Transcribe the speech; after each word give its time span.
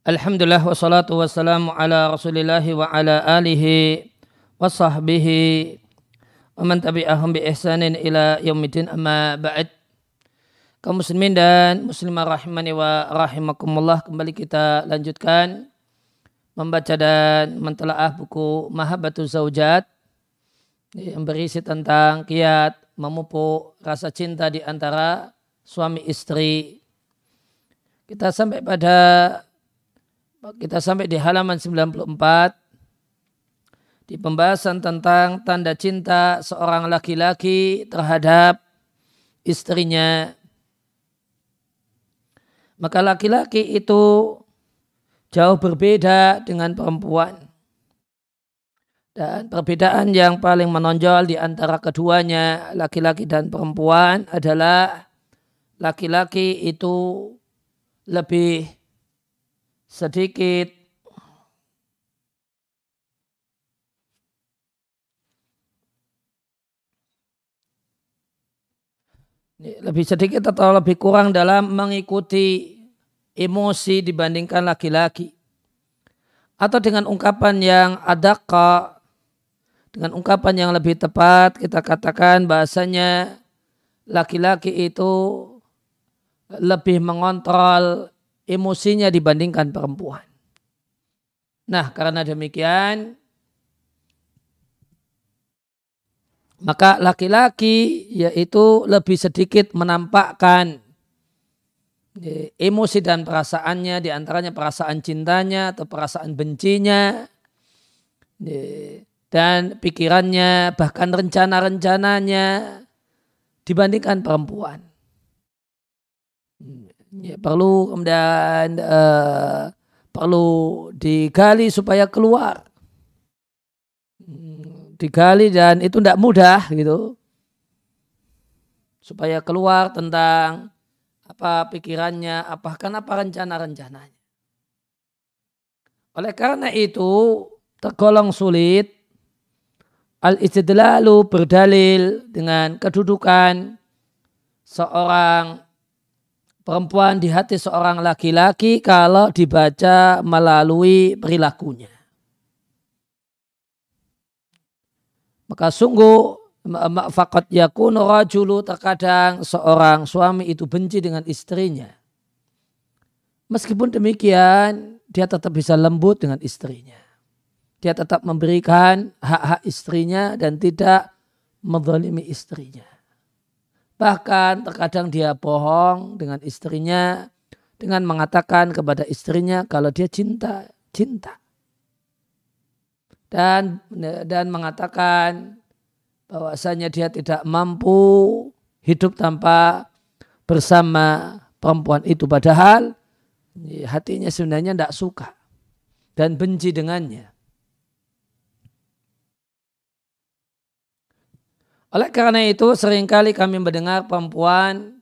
Alhamdulillah 0.00 0.64
wassalatu 0.64 1.20
wassalamu 1.20 1.70
ala 1.76 2.10
rasulillah 2.10 2.64
wa 2.74 2.88
ala 2.88 3.20
alihi 3.38 4.08
wa 4.56 4.66
sahbihi 4.66 5.76
wa 6.56 6.64
man 6.64 6.80
tabi'ahum 6.80 7.36
bi 7.36 7.44
ihsanin 7.44 7.94
ila 7.94 8.40
yaumidin 8.40 8.88
amma 8.88 9.36
ba'd 9.36 9.68
kaum 10.80 10.98
muslimin 10.98 11.36
dan 11.36 11.84
muslimah 11.84 12.24
rahimani 12.26 12.72
wa 12.72 13.12
rahimakumullah 13.12 14.00
kembali 14.00 14.32
kita 14.32 14.88
lanjutkan 14.88 15.68
membaca 16.56 16.94
dan 16.96 17.60
mentelaah 17.60 18.16
buku 18.16 18.72
Mahabbatul 18.72 19.28
Zaujat 19.28 19.86
yang 20.96 21.22
berisi 21.22 21.62
tentang 21.62 22.26
kiat 22.26 22.74
memupuk 22.98 23.78
rasa 23.80 24.10
cinta 24.10 24.50
di 24.50 24.60
antara 24.60 25.32
suami 25.62 26.02
istri. 26.04 26.79
Kita 28.10 28.34
sampai 28.34 28.58
pada 28.58 28.98
kita 30.58 30.82
sampai 30.82 31.06
di 31.06 31.14
halaman 31.14 31.62
94 31.62 32.10
di 34.10 34.18
pembahasan 34.18 34.82
tentang 34.82 35.46
tanda 35.46 35.78
cinta 35.78 36.42
seorang 36.42 36.90
laki-laki 36.90 37.86
terhadap 37.86 38.58
istrinya. 39.46 40.34
Maka 42.82 42.98
laki-laki 42.98 43.78
itu 43.78 44.34
jauh 45.30 45.56
berbeda 45.62 46.42
dengan 46.42 46.74
perempuan. 46.74 47.38
Dan 49.14 49.46
perbedaan 49.46 50.10
yang 50.10 50.42
paling 50.42 50.66
menonjol 50.66 51.30
di 51.30 51.38
antara 51.38 51.78
keduanya, 51.78 52.74
laki-laki 52.74 53.22
dan 53.22 53.54
perempuan 53.54 54.26
adalah 54.34 55.06
laki-laki 55.78 56.66
itu 56.66 57.38
lebih 58.08 58.68
sedikit 59.90 60.80
lebih 69.60 70.08
sedikit 70.08 70.48
atau 70.48 70.72
lebih 70.72 70.96
kurang 70.96 71.36
dalam 71.36 71.68
mengikuti 71.68 72.80
emosi 73.36 74.00
dibandingkan 74.00 74.64
laki-laki. 74.64 75.36
Atau 76.56 76.80
dengan 76.80 77.04
ungkapan 77.04 77.60
yang 77.60 77.90
adakah, 78.04 79.00
dengan 79.92 80.16
ungkapan 80.16 80.54
yang 80.56 80.70
lebih 80.72 80.96
tepat 80.96 81.60
kita 81.60 81.84
katakan 81.84 82.48
bahasanya 82.48 83.40
laki-laki 84.08 84.88
itu 84.88 85.12
lebih 86.58 86.98
mengontrol 86.98 88.10
emosinya 88.50 89.06
dibandingkan 89.06 89.70
perempuan. 89.70 90.26
Nah, 91.70 91.94
karena 91.94 92.26
demikian, 92.26 93.14
maka 96.66 96.98
laki-laki 96.98 98.10
yaitu 98.10 98.82
lebih 98.90 99.14
sedikit 99.14 99.70
menampakkan 99.70 100.82
e, 102.18 102.50
emosi 102.58 102.98
dan 102.98 103.22
perasaannya, 103.22 104.02
di 104.02 104.10
antaranya 104.10 104.50
perasaan 104.50 104.98
cintanya 104.98 105.70
atau 105.70 105.86
perasaan 105.86 106.34
bencinya, 106.34 107.22
e, 108.42 108.58
dan 109.30 109.78
pikirannya, 109.78 110.74
bahkan 110.74 111.14
rencana-rencananya 111.14 112.46
dibandingkan 113.62 114.26
perempuan 114.26 114.89
ya, 117.18 117.36
perlu 117.38 117.90
kemudian 117.90 118.78
uh, 118.78 119.74
perlu 120.14 120.90
digali 120.94 121.70
supaya 121.70 122.06
keluar. 122.06 122.62
Hmm, 124.22 124.94
digali 124.94 125.50
dan 125.50 125.82
itu 125.82 125.98
tidak 125.98 126.18
mudah 126.18 126.70
gitu. 126.70 127.18
Supaya 129.02 129.42
keluar 129.42 129.90
tentang 129.90 130.70
apa 131.26 131.66
pikirannya 131.70 132.46
apa 132.46 132.78
kan 132.78 132.94
apa 132.98 133.12
rencana-rencananya. 133.26 134.18
Oleh 136.18 136.34
karena 136.34 136.74
itu 136.74 137.46
tergolong 137.78 138.34
sulit 138.34 138.90
al-istidlalu 140.20 141.24
berdalil 141.30 142.28
dengan 142.28 142.76
kedudukan 142.76 143.78
seorang 144.66 145.64
perempuan 146.64 147.18
di 147.18 147.28
hati 147.32 147.56
seorang 147.56 148.00
laki-laki 148.04 148.78
kalau 148.84 149.32
dibaca 149.32 150.20
melalui 150.20 151.16
perilakunya. 151.16 151.90
Maka 155.50 155.74
sungguh 155.74 156.38
fakat 157.10 157.50
yakun 157.50 157.98
rajulu 157.98 158.62
terkadang 158.62 159.42
seorang 159.42 160.06
suami 160.06 160.46
itu 160.46 160.68
benci 160.68 161.02
dengan 161.02 161.26
istrinya. 161.26 161.90
Meskipun 163.50 163.90
demikian, 163.90 165.02
dia 165.10 165.26
tetap 165.26 165.50
bisa 165.50 165.74
lembut 165.74 166.22
dengan 166.22 166.38
istrinya. 166.38 166.94
Dia 167.82 167.96
tetap 167.96 168.22
memberikan 168.22 169.10
hak-hak 169.18 169.66
istrinya 169.66 170.38
dan 170.38 170.60
tidak 170.60 171.10
menzalimi 171.64 172.22
istrinya. 172.30 172.86
Bahkan 174.00 174.64
terkadang 174.64 175.12
dia 175.12 175.36
bohong 175.36 176.16
dengan 176.16 176.40
istrinya 176.40 177.28
dengan 177.76 178.04
mengatakan 178.08 178.72
kepada 178.72 179.04
istrinya 179.04 179.68
kalau 179.68 179.92
dia 179.92 180.08
cinta, 180.08 180.72
cinta. 180.88 181.36
Dan 183.28 183.84
dan 184.24 184.48
mengatakan 184.48 185.60
bahwasanya 186.26 186.88
dia 186.88 187.12
tidak 187.12 187.44
mampu 187.44 188.48
hidup 188.80 189.14
tanpa 189.20 189.86
bersama 190.48 191.38
perempuan 191.62 192.02
itu 192.08 192.24
padahal 192.26 192.96
hatinya 193.86 194.32
sebenarnya 194.32 194.74
tidak 194.74 194.92
suka 194.96 195.28
dan 196.18 196.34
benci 196.34 196.74
dengannya. 196.74 197.29
Oleh 201.90 202.10
karena 202.14 202.46
itu 202.46 202.70
sering 202.78 203.06
kali 203.10 203.34
kami 203.34 203.58
mendengar 203.58 204.06
perempuan 204.06 205.00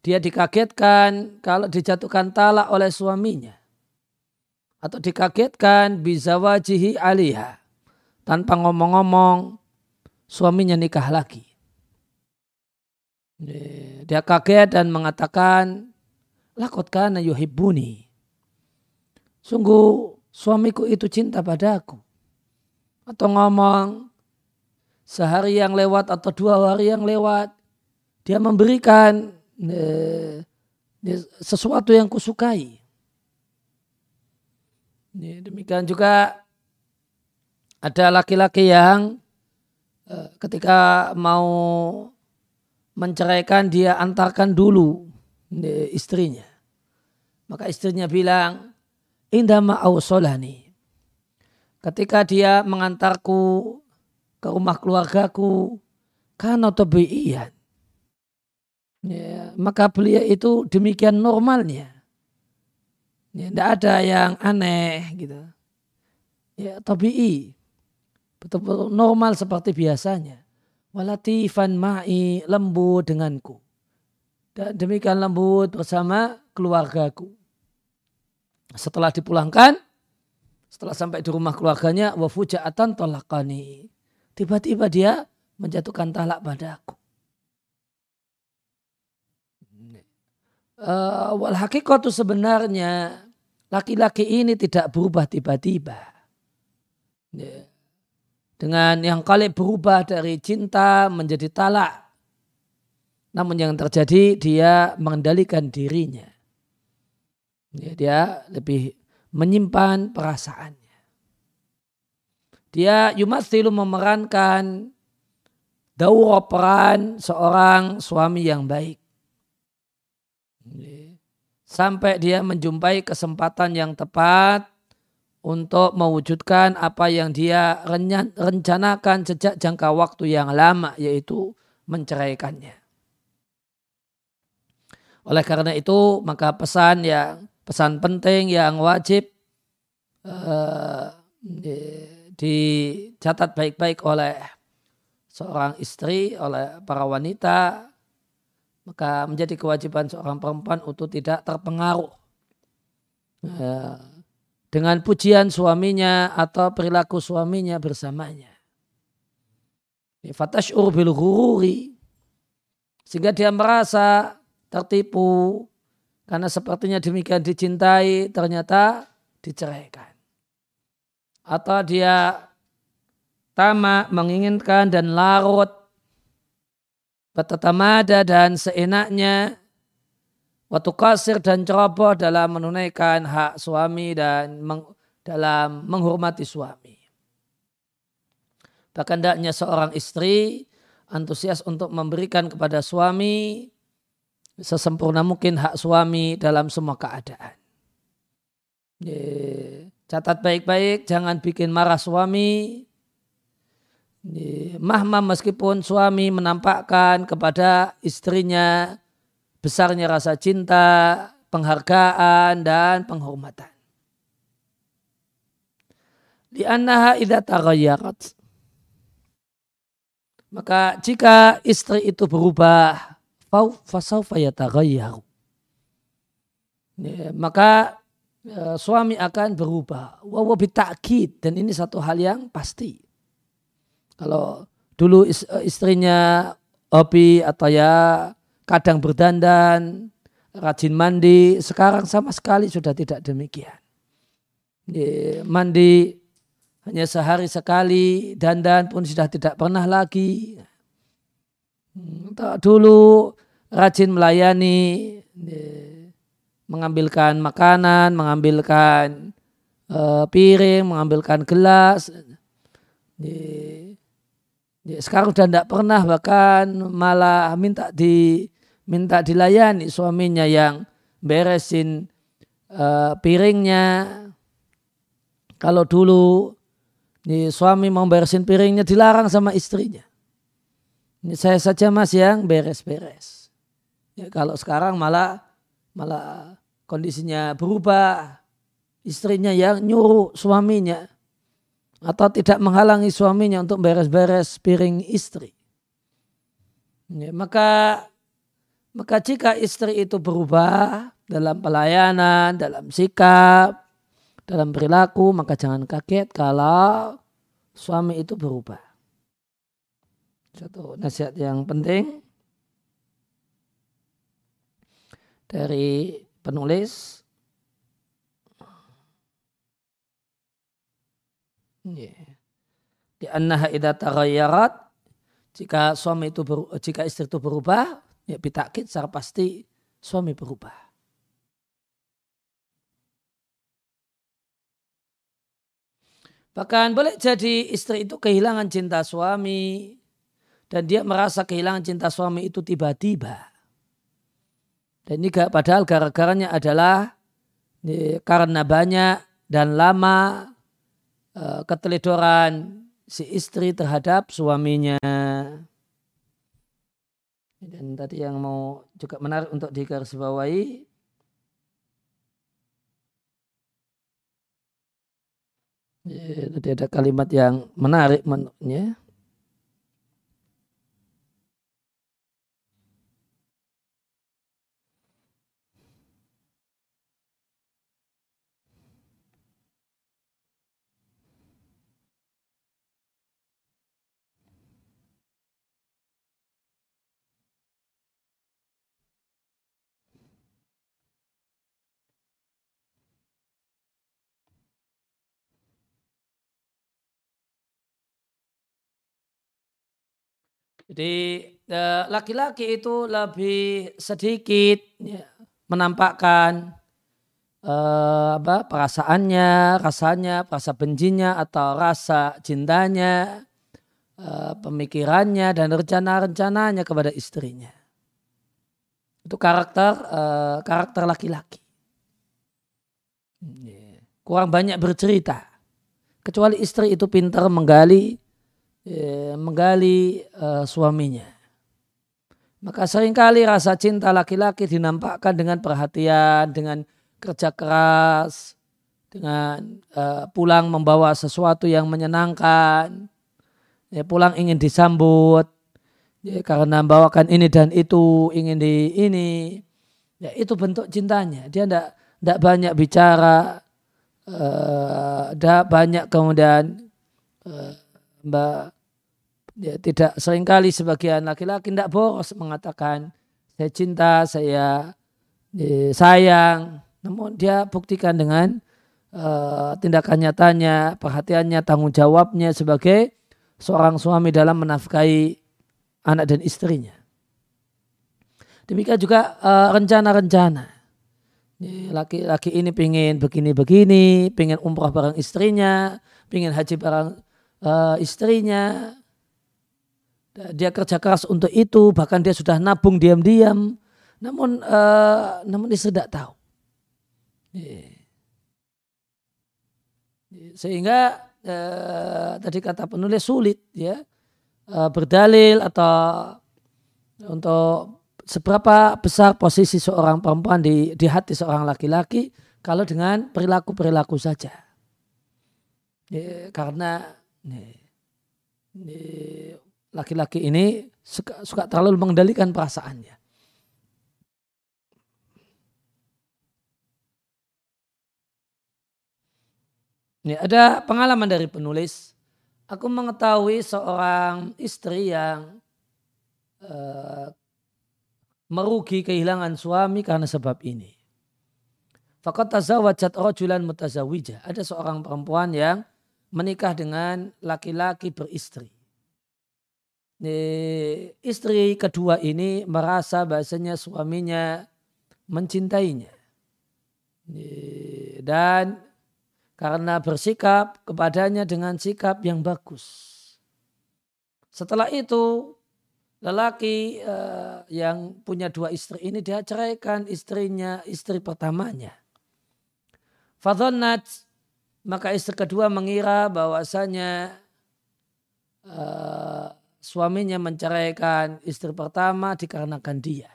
dia 0.00 0.16
dikagetkan 0.16 1.42
kalau 1.44 1.68
dijatuhkan 1.68 2.32
talak 2.32 2.72
oleh 2.72 2.88
suaminya. 2.88 3.52
Atau 4.80 5.02
dikagetkan 5.02 6.00
bisa 6.00 6.40
wajihi 6.40 6.96
alihah. 6.96 7.60
Tanpa 8.24 8.56
ngomong-ngomong 8.56 9.60
suaminya 10.24 10.78
nikah 10.78 11.12
lagi. 11.12 11.44
Dia 14.08 14.24
kaget 14.24 14.74
dan 14.74 14.88
mengatakan, 14.88 15.92
lakot 16.56 16.88
kana 16.88 17.20
yuhibbuni. 17.20 18.08
Sungguh 19.44 20.16
suamiku 20.32 20.88
itu 20.88 21.04
cinta 21.12 21.44
padaku. 21.44 22.00
Atau 23.04 23.28
ngomong, 23.32 24.07
sehari 25.08 25.56
yang 25.56 25.72
lewat 25.72 26.12
atau 26.12 26.28
dua 26.28 26.60
hari 26.68 26.92
yang 26.92 27.00
lewat 27.00 27.48
dia 28.28 28.36
memberikan 28.36 29.32
eh, 29.56 30.44
sesuatu 31.40 31.96
yang 31.96 32.12
kusukai. 32.12 32.76
Demikian 35.16 35.88
juga 35.88 36.44
ada 37.80 38.06
laki-laki 38.12 38.68
yang 38.68 39.16
eh, 40.04 40.28
ketika 40.36 41.10
mau 41.16 41.48
menceraikan 42.92 43.72
dia 43.72 43.96
antarkan 43.96 44.52
dulu 44.52 45.08
istrinya. 45.94 46.44
Maka 47.48 47.64
istrinya 47.72 48.04
bilang, 48.04 48.76
indama 49.32 49.80
ausolani. 49.80 50.68
Ketika 51.80 52.26
dia 52.28 52.60
mengantarku 52.60 53.80
ke 54.38 54.48
rumah 54.50 54.78
keluargaku 54.78 55.78
karena 56.38 56.70
tabi'iyan. 56.70 57.50
Ya, 59.06 59.54
maka 59.54 59.86
beliau 59.90 60.22
itu 60.26 60.66
demikian 60.66 61.22
normalnya. 61.22 62.02
Ya, 63.34 63.46
tidak 63.50 63.68
ada 63.78 63.94
yang 64.02 64.32
aneh 64.42 65.14
gitu. 65.14 65.38
Ya, 66.58 66.82
tabi'i. 66.82 67.54
Betul-betul 68.38 68.90
normal 68.90 69.38
seperti 69.38 69.70
biasanya. 69.74 70.42
Walatifan 70.90 71.78
ma'i 71.78 72.42
lembut 72.46 73.06
denganku. 73.06 73.62
Dan 74.54 74.74
demikian 74.74 75.22
lembut 75.22 75.70
bersama 75.70 76.42
keluargaku. 76.50 77.30
Setelah 78.74 79.14
dipulangkan, 79.14 79.78
setelah 80.66 80.94
sampai 80.94 81.22
di 81.22 81.30
rumah 81.30 81.54
keluarganya, 81.54 82.18
wafuja'atan 82.18 82.98
tolakani 82.98 83.86
Tiba-tiba 84.38 84.86
dia 84.86 85.26
menjatuhkan 85.58 86.14
talak 86.14 86.38
padaku. 86.46 86.98
uh, 90.78 91.34
wal 91.34 91.56
hakikatu 91.58 92.08
sebenarnya 92.14 93.24
laki-laki 93.68 94.22
ini 94.24 94.54
tidak 94.54 94.94
berubah 94.94 95.26
tiba-tiba. 95.26 95.98
Ya. 97.34 97.66
Dengan 98.58 98.98
yang 99.06 99.22
kali 99.22 99.54
berubah 99.54 100.02
dari 100.02 100.42
cinta 100.42 101.06
menjadi 101.06 101.46
talak. 101.46 102.10
Namun 103.30 103.54
yang 103.54 103.74
terjadi 103.78 104.34
dia 104.34 104.72
mengendalikan 104.98 105.70
dirinya. 105.70 106.26
Ya, 107.76 107.92
dia 107.94 108.18
lebih 108.50 108.98
menyimpan 109.30 110.10
perasaannya. 110.10 110.77
Dia 112.68 113.16
yumatsilu 113.16 113.72
memerankan 113.72 114.92
daurah 115.98 116.44
peran 116.46 117.18
seorang 117.18 117.98
suami 117.98 118.44
yang 118.44 118.68
baik. 118.68 119.00
Sampai 121.68 122.16
dia 122.16 122.40
menjumpai 122.40 123.04
kesempatan 123.04 123.76
yang 123.76 123.92
tepat 123.92 124.68
untuk 125.44 125.92
mewujudkan 125.92 126.76
apa 126.80 127.12
yang 127.12 127.32
dia 127.32 127.84
rencanakan 128.36 129.24
sejak 129.24 129.60
jangka 129.60 129.92
waktu 129.92 130.32
yang 130.32 130.48
lama 130.52 130.96
yaitu 130.96 131.52
menceraikannya. 131.88 132.76
Oleh 135.28 135.44
karena 135.44 135.76
itu 135.76 136.24
maka 136.24 136.56
pesan 136.56 137.04
yang 137.04 137.48
pesan 137.68 138.00
penting 138.00 138.48
yang 138.48 138.80
wajib 138.80 139.28
uh, 140.24 141.12
dicatat 142.38 143.58
baik-baik 143.58 143.98
oleh 144.06 144.38
seorang 145.26 145.74
istri, 145.82 146.38
oleh 146.38 146.78
para 146.86 147.02
wanita, 147.02 147.90
maka 148.86 149.26
menjadi 149.26 149.58
kewajiban 149.58 150.06
seorang 150.06 150.38
perempuan 150.38 150.80
untuk 150.86 151.10
tidak 151.10 151.42
terpengaruh 151.42 152.14
uh, 153.44 153.98
dengan 154.70 154.96
pujian 155.02 155.50
suaminya 155.50 156.32
atau 156.32 156.72
perilaku 156.72 157.18
suaminya 157.18 157.76
bersamanya. 157.76 158.54
Fatashur 160.28 160.92
bil 160.92 161.14
sehingga 163.08 163.32
dia 163.32 163.48
merasa 163.48 164.36
tertipu 164.68 165.64
karena 166.28 166.52
sepertinya 166.52 167.00
demikian 167.00 167.40
dicintai 167.40 168.28
ternyata 168.28 169.08
diceraikan. 169.40 170.07
Atau 171.48 171.80
dia 171.80 172.44
tamak 173.56 174.12
menginginkan 174.12 174.92
dan 174.92 175.16
larut 175.16 175.72
bertetamada 177.32 178.20
dan 178.20 178.60
seenaknya 178.60 179.56
waktu 180.68 180.92
kasir 180.92 181.40
dan 181.40 181.64
ceroboh 181.64 182.12
dalam 182.12 182.60
menunaikan 182.60 183.24
hak 183.24 183.56
suami 183.56 184.12
dan 184.12 184.60
meng, 184.60 184.84
dalam 185.24 185.88
menghormati 185.88 186.44
suami. 186.44 186.98
Bahkan 188.92 189.18
tidaknya 189.22 189.54
seorang 189.54 189.96
istri 189.96 190.68
antusias 191.08 191.64
untuk 191.64 191.88
memberikan 191.88 192.52
kepada 192.52 192.84
suami 192.84 193.70
sesempurna 194.58 195.22
mungkin 195.22 195.56
hak 195.56 195.78
suami 195.78 196.36
dalam 196.36 196.66
semua 196.68 196.98
keadaan. 196.98 197.54
Catat 200.08 200.40
baik-baik, 200.40 201.04
jangan 201.04 201.36
bikin 201.36 201.68
marah 201.68 202.00
suami. 202.00 202.80
Mahmah 204.80 205.20
meskipun 205.20 205.84
suami 205.84 206.32
menampakkan 206.32 207.28
kepada 207.28 207.92
istrinya 208.00 208.96
besarnya 209.60 210.08
rasa 210.08 210.32
cinta, 210.40 211.28
penghargaan, 211.52 212.64
dan 212.64 213.04
penghormatan. 213.04 213.68
Di 216.48 216.64
annaha 216.64 217.20
idha 217.20 217.44
tagayyarat. 217.44 218.32
Maka 220.48 220.96
jika 221.04 221.60
istri 221.60 222.08
itu 222.08 222.24
berubah, 222.24 223.20
yataghayyaru. 223.52 225.20
Ya, 226.96 227.30
maka 227.36 227.97
suami 228.78 229.18
akan 229.18 229.58
berubah. 229.58 230.22
Wa 230.22 230.54
bitakid 230.54 231.42
dan 231.42 231.58
ini 231.58 231.74
satu 231.74 231.98
hal 231.98 232.20
yang 232.20 232.46
pasti. 232.52 233.00
Kalau 234.18 234.66
dulu 234.98 235.26
istrinya 235.62 236.50
hobi 236.90 237.42
atau 237.44 237.68
ya 237.70 238.30
kadang 238.68 238.98
berdandan, 238.98 240.10
rajin 240.52 240.92
mandi, 240.92 241.62
sekarang 241.62 242.04
sama 242.04 242.34
sekali 242.34 242.66
sudah 242.66 242.92
tidak 242.92 243.22
demikian. 243.22 243.78
Mandi 245.46 246.16
hanya 246.88 247.04
sehari 247.04 247.46
sekali, 247.46 248.32
dandan 248.34 248.88
pun 248.88 249.04
sudah 249.04 249.28
tidak 249.28 249.60
pernah 249.60 249.84
lagi. 249.84 250.56
Dulu 252.36 253.32
rajin 253.68 254.08
melayani, 254.08 255.20
mengambilkan 256.68 257.40
makanan, 257.40 258.12
mengambilkan 258.12 259.32
uh, 259.88 260.28
piring, 260.28 260.84
mengambilkan 260.84 261.42
gelas. 261.48 262.12
Sekarang 265.00 265.32
sudah 265.34 265.48
tidak 265.48 265.66
pernah 265.66 266.00
bahkan 266.04 266.68
malah 266.92 267.56
minta 267.56 267.90
di 267.90 268.46
minta 268.84 269.24
dilayani 269.24 269.88
suaminya 269.88 270.44
yang 270.44 270.84
beresin 271.24 272.06
uh, 272.70 273.16
piringnya. 273.18 274.06
Kalau 275.58 275.82
dulu 275.82 276.54
suami 277.50 277.90
mau 277.90 278.06
beresin 278.06 278.46
piringnya 278.46 278.86
dilarang 278.86 279.26
sama 279.26 279.50
istrinya. 279.50 280.06
Ini 281.18 281.34
saya 281.34 281.58
saja 281.58 281.90
mas 281.90 282.14
yang 282.14 282.46
beres-beres. 282.46 283.50
Ya, 284.14 284.30
kalau 284.30 284.54
sekarang 284.54 284.94
malah 284.94 285.47
malah 285.98 286.54
kondisinya 286.86 287.58
berubah. 287.58 288.38
Istrinya 289.02 289.50
yang 289.50 289.82
nyuruh 289.82 290.30
suaminya. 290.38 291.10
Atau 291.98 292.30
tidak 292.30 292.62
menghalangi 292.62 293.10
suaminya 293.10 293.66
untuk 293.66 293.82
beres-beres 293.82 294.62
piring 294.62 295.02
istri. 295.02 295.50
Ya, 297.10 297.34
maka 297.34 298.04
maka 298.94 299.18
jika 299.18 299.58
istri 299.58 299.98
itu 299.98 300.22
berubah 300.22 301.10
dalam 301.26 301.58
pelayanan, 301.58 302.54
dalam 302.54 302.94
sikap, 302.94 303.74
dalam 304.46 304.70
perilaku, 304.70 305.34
maka 305.34 305.58
jangan 305.58 305.82
kaget 305.88 306.30
kalau 306.30 307.18
suami 307.74 308.22
itu 308.22 308.38
berubah. 308.38 308.78
Satu 310.54 310.94
nasihat 310.98 311.34
yang 311.34 311.66
penting 311.66 312.27
dari 315.48 316.20
penulis. 316.44 317.24
Di 321.88 323.26
annaha 323.32 323.72
idza 323.72 323.96
taghayyarat 323.96 324.72
jika 325.56 325.96
suami 325.96 326.28
itu 326.28 326.44
ber, 326.44 326.68
jika 326.78 327.02
istri 327.08 327.24
itu 327.24 327.40
berubah 327.40 327.98
ya 328.28 328.36
bitakid 328.36 328.86
secara 328.86 329.08
pasti 329.08 329.64
suami 329.98 330.36
berubah. 330.36 330.76
Bahkan 336.52 336.92
boleh 336.92 337.14
jadi 337.16 337.70
istri 337.70 338.04
itu 338.04 338.18
kehilangan 338.18 338.66
cinta 338.66 339.00
suami, 339.06 339.94
dan 340.66 340.84
dia 340.84 341.06
merasa 341.06 341.46
kehilangan 341.46 341.86
cinta 341.86 342.10
suami 342.10 342.50
itu 342.50 342.60
tiba-tiba. 342.60 343.47
Dan 345.08 345.24
ini 345.24 345.32
padahal 345.32 345.88
gara-garanya 345.88 346.52
adalah 346.52 347.16
karena 348.28 348.60
banyak 348.60 349.16
dan 349.48 349.72
lama 349.72 350.52
e, 351.32 351.64
keteledoran 351.64 352.84
si 353.08 353.24
istri 353.32 353.72
terhadap 353.72 354.28
suaminya. 354.28 355.00
Dan 357.56 357.96
tadi 357.96 358.20
yang 358.20 358.36
mau 358.36 358.84
juga 359.00 359.16
menarik 359.16 359.48
untuk 359.48 359.72
digarisbawahi 359.72 360.84
Ya, 366.08 366.48
tadi 366.56 366.68
ada 366.72 366.86
kalimat 366.88 367.28
yang 367.28 367.68
menarik 367.76 368.24
menurutnya. 368.24 368.96
Jadi 400.88 401.14
eh, 401.68 402.04
laki-laki 402.08 402.80
itu 402.80 403.04
lebih 403.04 403.92
sedikit 404.00 404.80
ya, 404.96 405.20
menampakkan 405.68 406.72
uh, 407.60 408.40
apa 408.40 408.64
perasaannya, 408.64 409.82
rasanya, 409.84 410.48
rasa 410.48 410.72
bencinya 410.72 411.36
atau 411.36 411.76
rasa 411.76 412.40
cintanya, 412.40 413.44
uh, 414.16 414.56
pemikirannya 414.64 415.52
dan 415.52 415.68
rencana-rencananya 415.76 416.82
kepada 416.88 417.12
istrinya. 417.12 417.70
Itu 419.28 419.36
karakter 419.36 420.08
karakter 420.64 421.04
laki-laki. 421.04 421.60
Kurang 424.24 424.48
banyak 424.48 424.80
bercerita. 424.80 425.44
Kecuali 426.24 426.56
istri 426.64 426.96
itu 426.96 427.04
pintar 427.12 427.44
menggali 427.52 428.16
menggali 429.36 430.24
uh, 430.38 430.64
suaminya. 430.64 431.26
Maka 432.58 432.90
sering 432.90 433.14
kali 433.14 433.46
rasa 433.46 433.78
cinta 433.78 434.10
laki-laki 434.10 434.66
dinampakkan 434.66 435.30
dengan 435.36 435.62
perhatian, 435.62 436.50
dengan 436.50 436.82
kerja 437.22 437.54
keras, 437.54 438.58
dengan 439.12 439.78
uh, 439.94 440.26
pulang 440.34 440.66
membawa 440.66 441.14
sesuatu 441.14 441.70
yang 441.70 441.86
menyenangkan, 441.86 443.06
ya, 443.94 444.02
pulang 444.02 444.34
ingin 444.34 444.58
disambut, 444.58 445.46
ya, 446.26 446.42
karena 446.42 446.82
membawakan 446.82 447.30
ini 447.30 447.46
dan 447.46 447.70
itu 447.70 448.34
ingin 448.34 448.58
di 448.58 448.90
ini, 449.06 449.62
ya 450.18 450.34
itu 450.34 450.58
bentuk 450.58 450.90
cintanya. 450.90 451.46
Dia 451.46 451.62
tidak 451.62 451.94
tidak 452.18 452.38
banyak 452.42 452.72
bicara, 452.74 453.62
tidak 454.26 455.62
uh, 455.62 455.68
banyak 455.70 456.04
kemudian 456.10 456.90
uh, 457.46 457.70
mbak 458.26 458.74
ya, 459.58 459.74
tidak 459.82 460.14
sering 460.16 460.46
kali 460.46 460.70
sebagian 460.70 461.26
laki-laki 461.26 461.74
tidak 461.74 461.90
boros 461.90 462.30
mengatakan 462.38 463.10
saya 463.58 463.70
cinta, 463.74 464.22
saya 464.22 464.94
ya, 465.50 465.90
sayang, 465.90 466.78
namun 467.02 467.34
dia 467.34 467.66
buktikan 467.66 468.14
dengan 468.14 468.62
uh, 469.10 469.74
tindakan 469.82 470.30
nyatanya, 470.30 470.94
perhatiannya, 471.02 471.58
tanggung 471.66 471.90
jawabnya 471.90 472.54
sebagai 472.54 473.18
seorang 473.58 473.98
suami 473.98 474.30
dalam 474.30 474.62
menafkahi 474.62 475.34
anak 476.06 476.24
dan 476.30 476.40
istrinya. 476.46 476.94
Demikian 478.68 479.00
juga 479.00 479.40
uh, 479.42 479.74
rencana-rencana. 479.74 480.78
Laki-laki 481.90 482.54
ini 482.54 482.70
pingin 482.70 483.18
begini-begini, 483.18 484.30
pingin 484.30 484.62
umrah 484.62 484.94
bareng 484.94 485.18
istrinya, 485.18 485.98
pingin 486.30 486.54
haji 486.54 486.78
bareng 486.78 487.18
uh, 487.66 487.98
istrinya. 487.98 488.94
Dia 490.54 490.70
kerja 490.70 491.02
keras 491.02 491.26
untuk 491.26 491.50
itu, 491.50 491.90
bahkan 491.90 492.22
dia 492.22 492.30
sudah 492.30 492.62
nabung 492.62 493.02
diam-diam. 493.02 493.74
Namun, 494.22 494.62
uh, 494.62 495.42
namun 495.46 495.70
istri 495.74 495.90
tidak 495.90 496.10
tahu. 496.14 496.32
Iya. 497.54 497.98
Sehingga 500.58 500.98
eh, 501.40 502.32
tadi 502.42 502.58
kata 502.60 502.84
penulis 502.90 503.24
sulit 503.24 503.58
ya 503.72 503.96
eh, 504.68 504.90
berdalil 504.92 505.64
atau 505.64 505.94
untuk 507.24 508.04
seberapa 508.28 508.94
besar 509.00 509.40
posisi 509.40 509.80
seorang 509.80 510.20
perempuan 510.20 510.60
di, 510.60 510.92
di 510.94 511.06
hati 511.08 511.32
seorang 511.32 511.64
laki-laki 511.64 512.28
kalau 512.60 512.84
dengan 512.84 513.32
perilaku-perilaku 513.32 514.20
saja. 514.20 514.52
Ya, 516.12 516.52
karena 516.52 517.04
laki-laki 519.92 520.44
ini 520.44 520.88
suka, 521.00 521.44
suka 521.44 521.64
terlalu 521.64 521.96
mengendalikan 521.96 522.52
perasaannya. 522.52 523.16
Ini 530.28 530.36
ada 530.44 530.84
pengalaman 530.84 531.24
dari 531.24 531.48
penulis. 531.48 532.12
Aku 532.68 532.84
mengetahui 532.92 533.64
seorang 533.64 534.52
istri 534.60 535.08
yang 535.08 535.56
uh, 536.60 537.32
merugi 538.52 539.00
kehilangan 539.00 539.56
suami 539.56 540.04
karena 540.04 540.28
sebab 540.28 540.60
ini. 540.68 540.92
Fakat 542.20 542.52
tazawajat 542.52 543.16
rajulan 543.16 543.64
mutazawija. 543.64 544.44
Ada 544.44 544.68
seorang 544.68 545.00
perempuan 545.00 545.56
yang 545.56 545.80
menikah 546.28 546.76
dengan 546.76 547.32
laki-laki 547.40 548.12
beristri. 548.12 548.77
Istri 550.18 551.78
kedua 551.78 552.18
ini 552.18 552.66
merasa 552.66 553.22
bahasanya 553.22 553.78
suaminya 553.78 554.66
mencintainya. 555.30 556.10
Dan 558.22 558.82
karena 559.58 559.98
bersikap 559.98 560.82
kepadanya 560.86 561.42
dengan 561.42 561.78
sikap 561.78 562.22
yang 562.22 562.42
bagus. 562.42 563.14
Setelah 564.50 564.90
itu 564.90 565.54
lelaki 566.18 566.98
uh, 567.02 567.62
yang 567.70 568.10
punya 568.26 568.50
dua 568.50 568.74
istri 568.74 568.98
ini 569.06 569.22
dia 569.22 569.38
ceraikan 569.42 570.06
istrinya, 570.10 570.82
istri 570.82 571.22
pertamanya. 571.22 571.94
Fadhonnat 573.38 574.02
maka 574.82 575.14
istri 575.14 575.34
kedua 575.34 575.70
mengira 575.70 576.26
bahwasanya 576.26 577.38
uh, 578.66 579.57
suaminya 579.88 580.36
menceraikan 580.36 581.40
istri 581.48 581.72
pertama 581.72 582.36
dikarenakan 582.36 582.96
dia. 583.00 583.32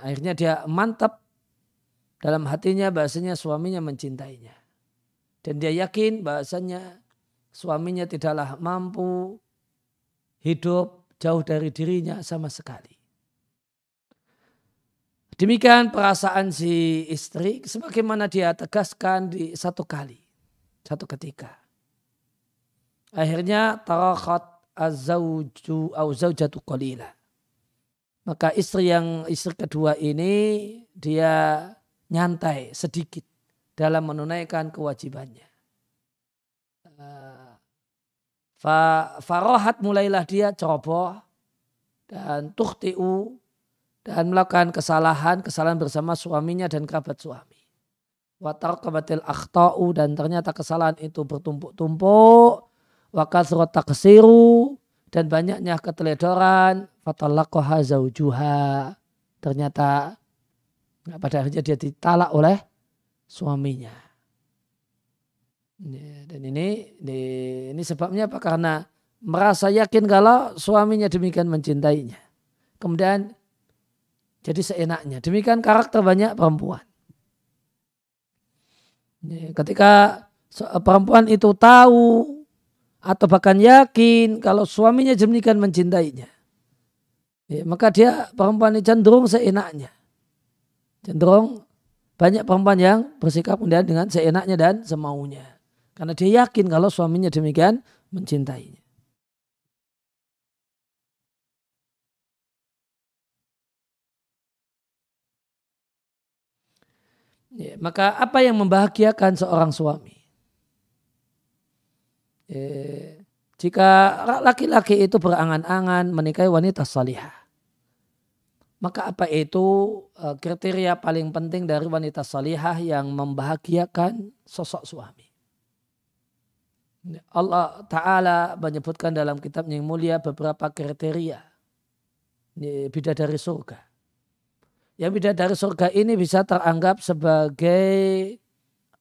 Akhirnya 0.00 0.32
dia 0.32 0.54
mantap 0.64 1.20
dalam 2.24 2.48
hatinya 2.48 2.88
bahasanya 2.88 3.36
suaminya 3.36 3.84
mencintainya. 3.84 4.56
Dan 5.44 5.60
dia 5.60 5.68
yakin 5.84 6.24
bahasanya 6.24 7.04
suaminya 7.52 8.08
tidaklah 8.08 8.56
mampu 8.56 9.36
hidup 10.40 11.04
jauh 11.20 11.44
dari 11.44 11.68
dirinya 11.68 12.24
sama 12.24 12.48
sekali. 12.48 12.96
Demikian 15.36 15.92
perasaan 15.92 16.48
si 16.48 17.04
istri 17.12 17.60
sebagaimana 17.60 18.24
dia 18.24 18.56
tegaskan 18.56 19.28
di 19.28 19.52
satu 19.52 19.84
kali, 19.84 20.16
satu 20.80 21.04
ketika. 21.04 21.65
Akhirnya 23.16 23.80
tarakhat 23.80 24.44
azauju 24.76 25.96
au 25.96 26.08
zaujatu 26.12 26.60
qalila. 26.60 27.08
Maka 28.28 28.52
istri 28.52 28.92
yang 28.92 29.24
istri 29.32 29.56
kedua 29.56 29.96
ini 29.96 30.84
dia 30.92 31.64
nyantai 32.12 32.76
sedikit 32.76 33.24
dalam 33.72 34.04
menunaikan 34.04 34.68
kewajibannya. 34.68 35.48
Farohat 39.22 39.78
mulailah 39.80 40.24
dia 40.28 40.50
ceroboh 40.52 41.16
dan 42.10 42.50
tuhtiu 42.52 43.38
dan 44.02 44.28
melakukan 44.28 44.74
kesalahan, 44.74 45.40
kesalahan 45.40 45.78
bersama 45.78 46.12
suaminya 46.18 46.66
dan 46.66 46.82
kerabat 46.84 47.16
suami. 47.16 47.62
Watar 48.42 48.82
kabatil 48.82 49.22
akhtau 49.24 49.80
dan 49.96 50.12
ternyata 50.12 50.52
kesalahan 50.52 50.98
itu 51.00 51.22
bertumpuk-tumpuk. 51.24 52.65
Wakasrot 53.16 53.72
taksiru 53.72 54.76
dan 55.08 55.32
banyaknya 55.32 55.80
keteledoran. 55.80 56.84
Fatalakoha 57.00 57.80
zaujuha. 57.80 58.92
Ternyata 59.40 60.20
pada 61.16 61.36
akhirnya 61.40 61.64
dia 61.64 61.80
ditalak 61.80 62.34
oleh 62.36 62.60
suaminya. 63.24 63.94
Ya, 65.76 66.24
dan 66.28 66.40
ini, 66.44 66.98
ini 67.72 67.82
sebabnya 67.84 68.28
apa? 68.28 68.36
Karena 68.36 68.84
merasa 69.24 69.72
yakin 69.72 70.04
kalau 70.04 70.52
suaminya 70.60 71.08
demikian 71.08 71.48
mencintainya. 71.48 72.20
Kemudian 72.76 73.32
jadi 74.44 74.60
seenaknya. 74.60 75.24
Demikian 75.24 75.64
karakter 75.64 76.04
banyak 76.04 76.36
perempuan. 76.36 76.84
Ketika 79.56 80.24
perempuan 80.84 81.26
itu 81.32 81.50
tahu 81.56 82.35
atau 83.06 83.30
bahkan 83.30 83.54
yakin 83.54 84.42
kalau 84.42 84.66
suaminya 84.66 85.14
demikian 85.14 85.62
mencintainya. 85.62 86.26
Ya, 87.46 87.62
maka 87.62 87.94
dia 87.94 88.26
perempuan 88.34 88.74
ini 88.74 88.82
cenderung 88.82 89.30
seenaknya 89.30 89.94
cenderung 91.06 91.62
banyak 92.18 92.42
perempuan 92.42 92.80
yang 92.82 92.98
bersikap 93.22 93.62
dengan 93.62 94.10
seenaknya 94.10 94.56
dan 94.58 94.74
semaunya. 94.82 95.46
Karena 95.94 96.12
dia 96.18 96.42
yakin 96.42 96.66
kalau 96.66 96.90
suaminya 96.90 97.30
demikian 97.30 97.84
mencintainya. 98.10 98.82
Ya, 107.56 107.72
maka 107.80 108.12
apa 108.20 108.44
yang 108.44 108.60
membahagiakan 108.60 109.32
seorang 109.40 109.72
suami? 109.72 110.15
Ya, 112.46 113.22
jika 113.58 113.88
laki-laki 114.44 115.02
itu 115.02 115.18
berangan-angan 115.18 116.12
menikahi 116.14 116.46
wanita 116.46 116.86
salihah, 116.86 117.34
maka 118.78 119.08
apa 119.10 119.26
itu 119.26 119.98
eh, 120.20 120.36
kriteria 120.38 121.00
paling 121.00 121.32
penting 121.34 121.64
dari 121.66 121.88
wanita 121.88 122.22
salihah 122.22 122.78
yang 122.78 123.10
membahagiakan 123.10 124.30
sosok 124.46 124.84
suami? 124.86 125.26
Allah 127.30 127.86
Ta'ala 127.86 128.58
menyebutkan 128.58 129.14
dalam 129.14 129.38
kitab 129.38 129.70
yang 129.70 129.86
mulia 129.86 130.18
beberapa 130.18 130.66
kriteria 130.74 131.38
bidadari 132.90 133.38
surga. 133.38 133.78
Yang 134.96 135.10
bidadari 135.20 135.54
surga 135.54 135.86
ini 135.92 136.16
bisa 136.16 136.42
teranggap 136.42 137.04
sebagai 137.04 138.40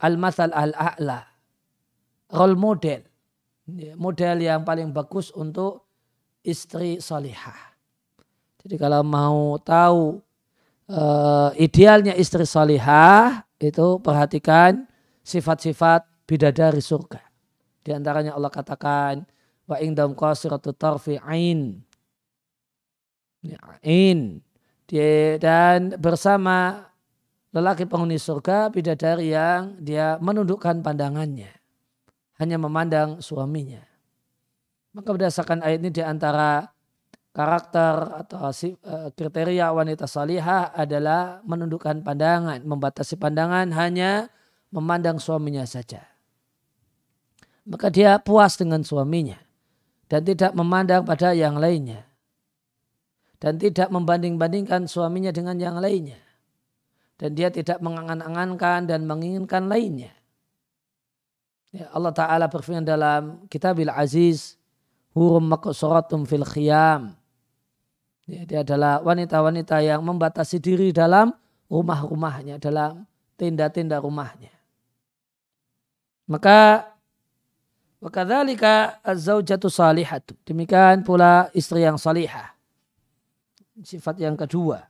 al-masal 0.04 0.52
al-a'la. 0.52 1.24
Role 2.36 2.60
model. 2.60 3.02
Model 3.98 4.46
yang 4.46 4.62
paling 4.62 4.94
bagus 4.94 5.34
untuk 5.34 5.90
istri 6.46 7.02
salihah. 7.02 7.74
Jadi 8.62 8.78
kalau 8.78 9.02
mau 9.02 9.58
tahu 9.58 10.22
uh, 10.90 11.50
idealnya 11.58 12.14
istri 12.14 12.46
salihah 12.46 13.42
itu 13.58 13.98
perhatikan 14.06 14.86
sifat-sifat 15.26 16.06
bidadari 16.30 16.82
surga. 16.82 17.22
Di 17.82 17.94
antaranya 17.94 18.38
Allah 18.38 18.54
katakan 18.54 19.26
wa 19.66 19.78
indam 19.82 20.14
qasiratu 20.14 20.74
tarfi 20.78 21.18
ain. 21.26 21.82
Ain. 23.82 24.46
Dan 25.42 25.98
bersama 25.98 26.86
lelaki 27.50 27.90
penghuni 27.90 28.22
surga 28.22 28.70
bidadari 28.70 29.34
yang 29.34 29.74
dia 29.82 30.22
menundukkan 30.22 30.86
pandangannya. 30.86 31.65
Hanya 32.36 32.60
memandang 32.60 33.24
suaminya. 33.24 33.84
Maka 34.92 35.10
berdasarkan 35.12 35.64
ayat 35.64 35.80
ini 35.84 35.92
di 35.92 36.04
antara 36.04 36.72
karakter 37.36 38.24
atau 38.28 38.48
eh, 38.52 39.12
kriteria 39.12 39.72
wanita 39.76 40.08
salihah 40.08 40.72
adalah 40.72 41.44
menundukkan 41.44 42.00
pandangan, 42.04 42.64
membatasi 42.64 43.20
pandangan 43.20 43.76
hanya 43.76 44.32
memandang 44.72 45.20
suaminya 45.20 45.68
saja 45.68 46.16
maka 47.66 47.90
dia 47.90 48.22
puas 48.22 48.56
dengan 48.56 48.86
suaminya 48.86 49.42
dan 50.06 50.22
tidak 50.22 50.54
memandang 50.54 51.02
pada 51.02 51.34
yang 51.34 51.58
lainnya 51.58 52.06
dan 53.42 53.58
tidak 53.58 53.90
membanding-bandingkan 53.90 54.86
suaminya 54.86 55.34
dengan 55.34 55.58
yang 55.58 55.82
lainnya 55.82 56.22
dan 57.18 57.34
dia 57.34 57.50
tidak 57.50 57.82
mengangan-angankan 57.82 58.86
dan 58.86 59.08
menginginkan 59.08 59.66
lainnya. 59.66 60.14
Ya, 61.72 61.90
Allah 61.94 62.14
Ta'ala 62.14 62.46
berfirman 62.50 62.86
dalam 62.86 63.46
kitabil 63.48 63.90
aziz 63.90 64.58
hurum 65.14 65.48
maqsuratum 65.50 66.28
fil 66.28 66.46
khiyam. 66.46 67.16
Ya, 68.26 68.42
dia 68.46 68.60
adalah 68.66 69.02
wanita-wanita 69.06 69.86
yang 69.86 70.02
membatasi 70.02 70.58
diri 70.58 70.90
dalam 70.90 71.34
rumah-rumahnya, 71.70 72.58
dalam 72.58 73.06
tenda-tenda 73.38 74.02
rumahnya. 74.02 74.54
Maka 76.26 76.90
Wakadzalika 78.06 79.02
az-zaujatu 79.02 79.66
salihatu. 79.66 80.38
Demikian 80.46 81.02
pula 81.02 81.50
istri 81.58 81.82
yang 81.82 81.98
salihah. 81.98 82.54
Sifat 83.82 84.22
yang 84.22 84.38
kedua. 84.38 84.86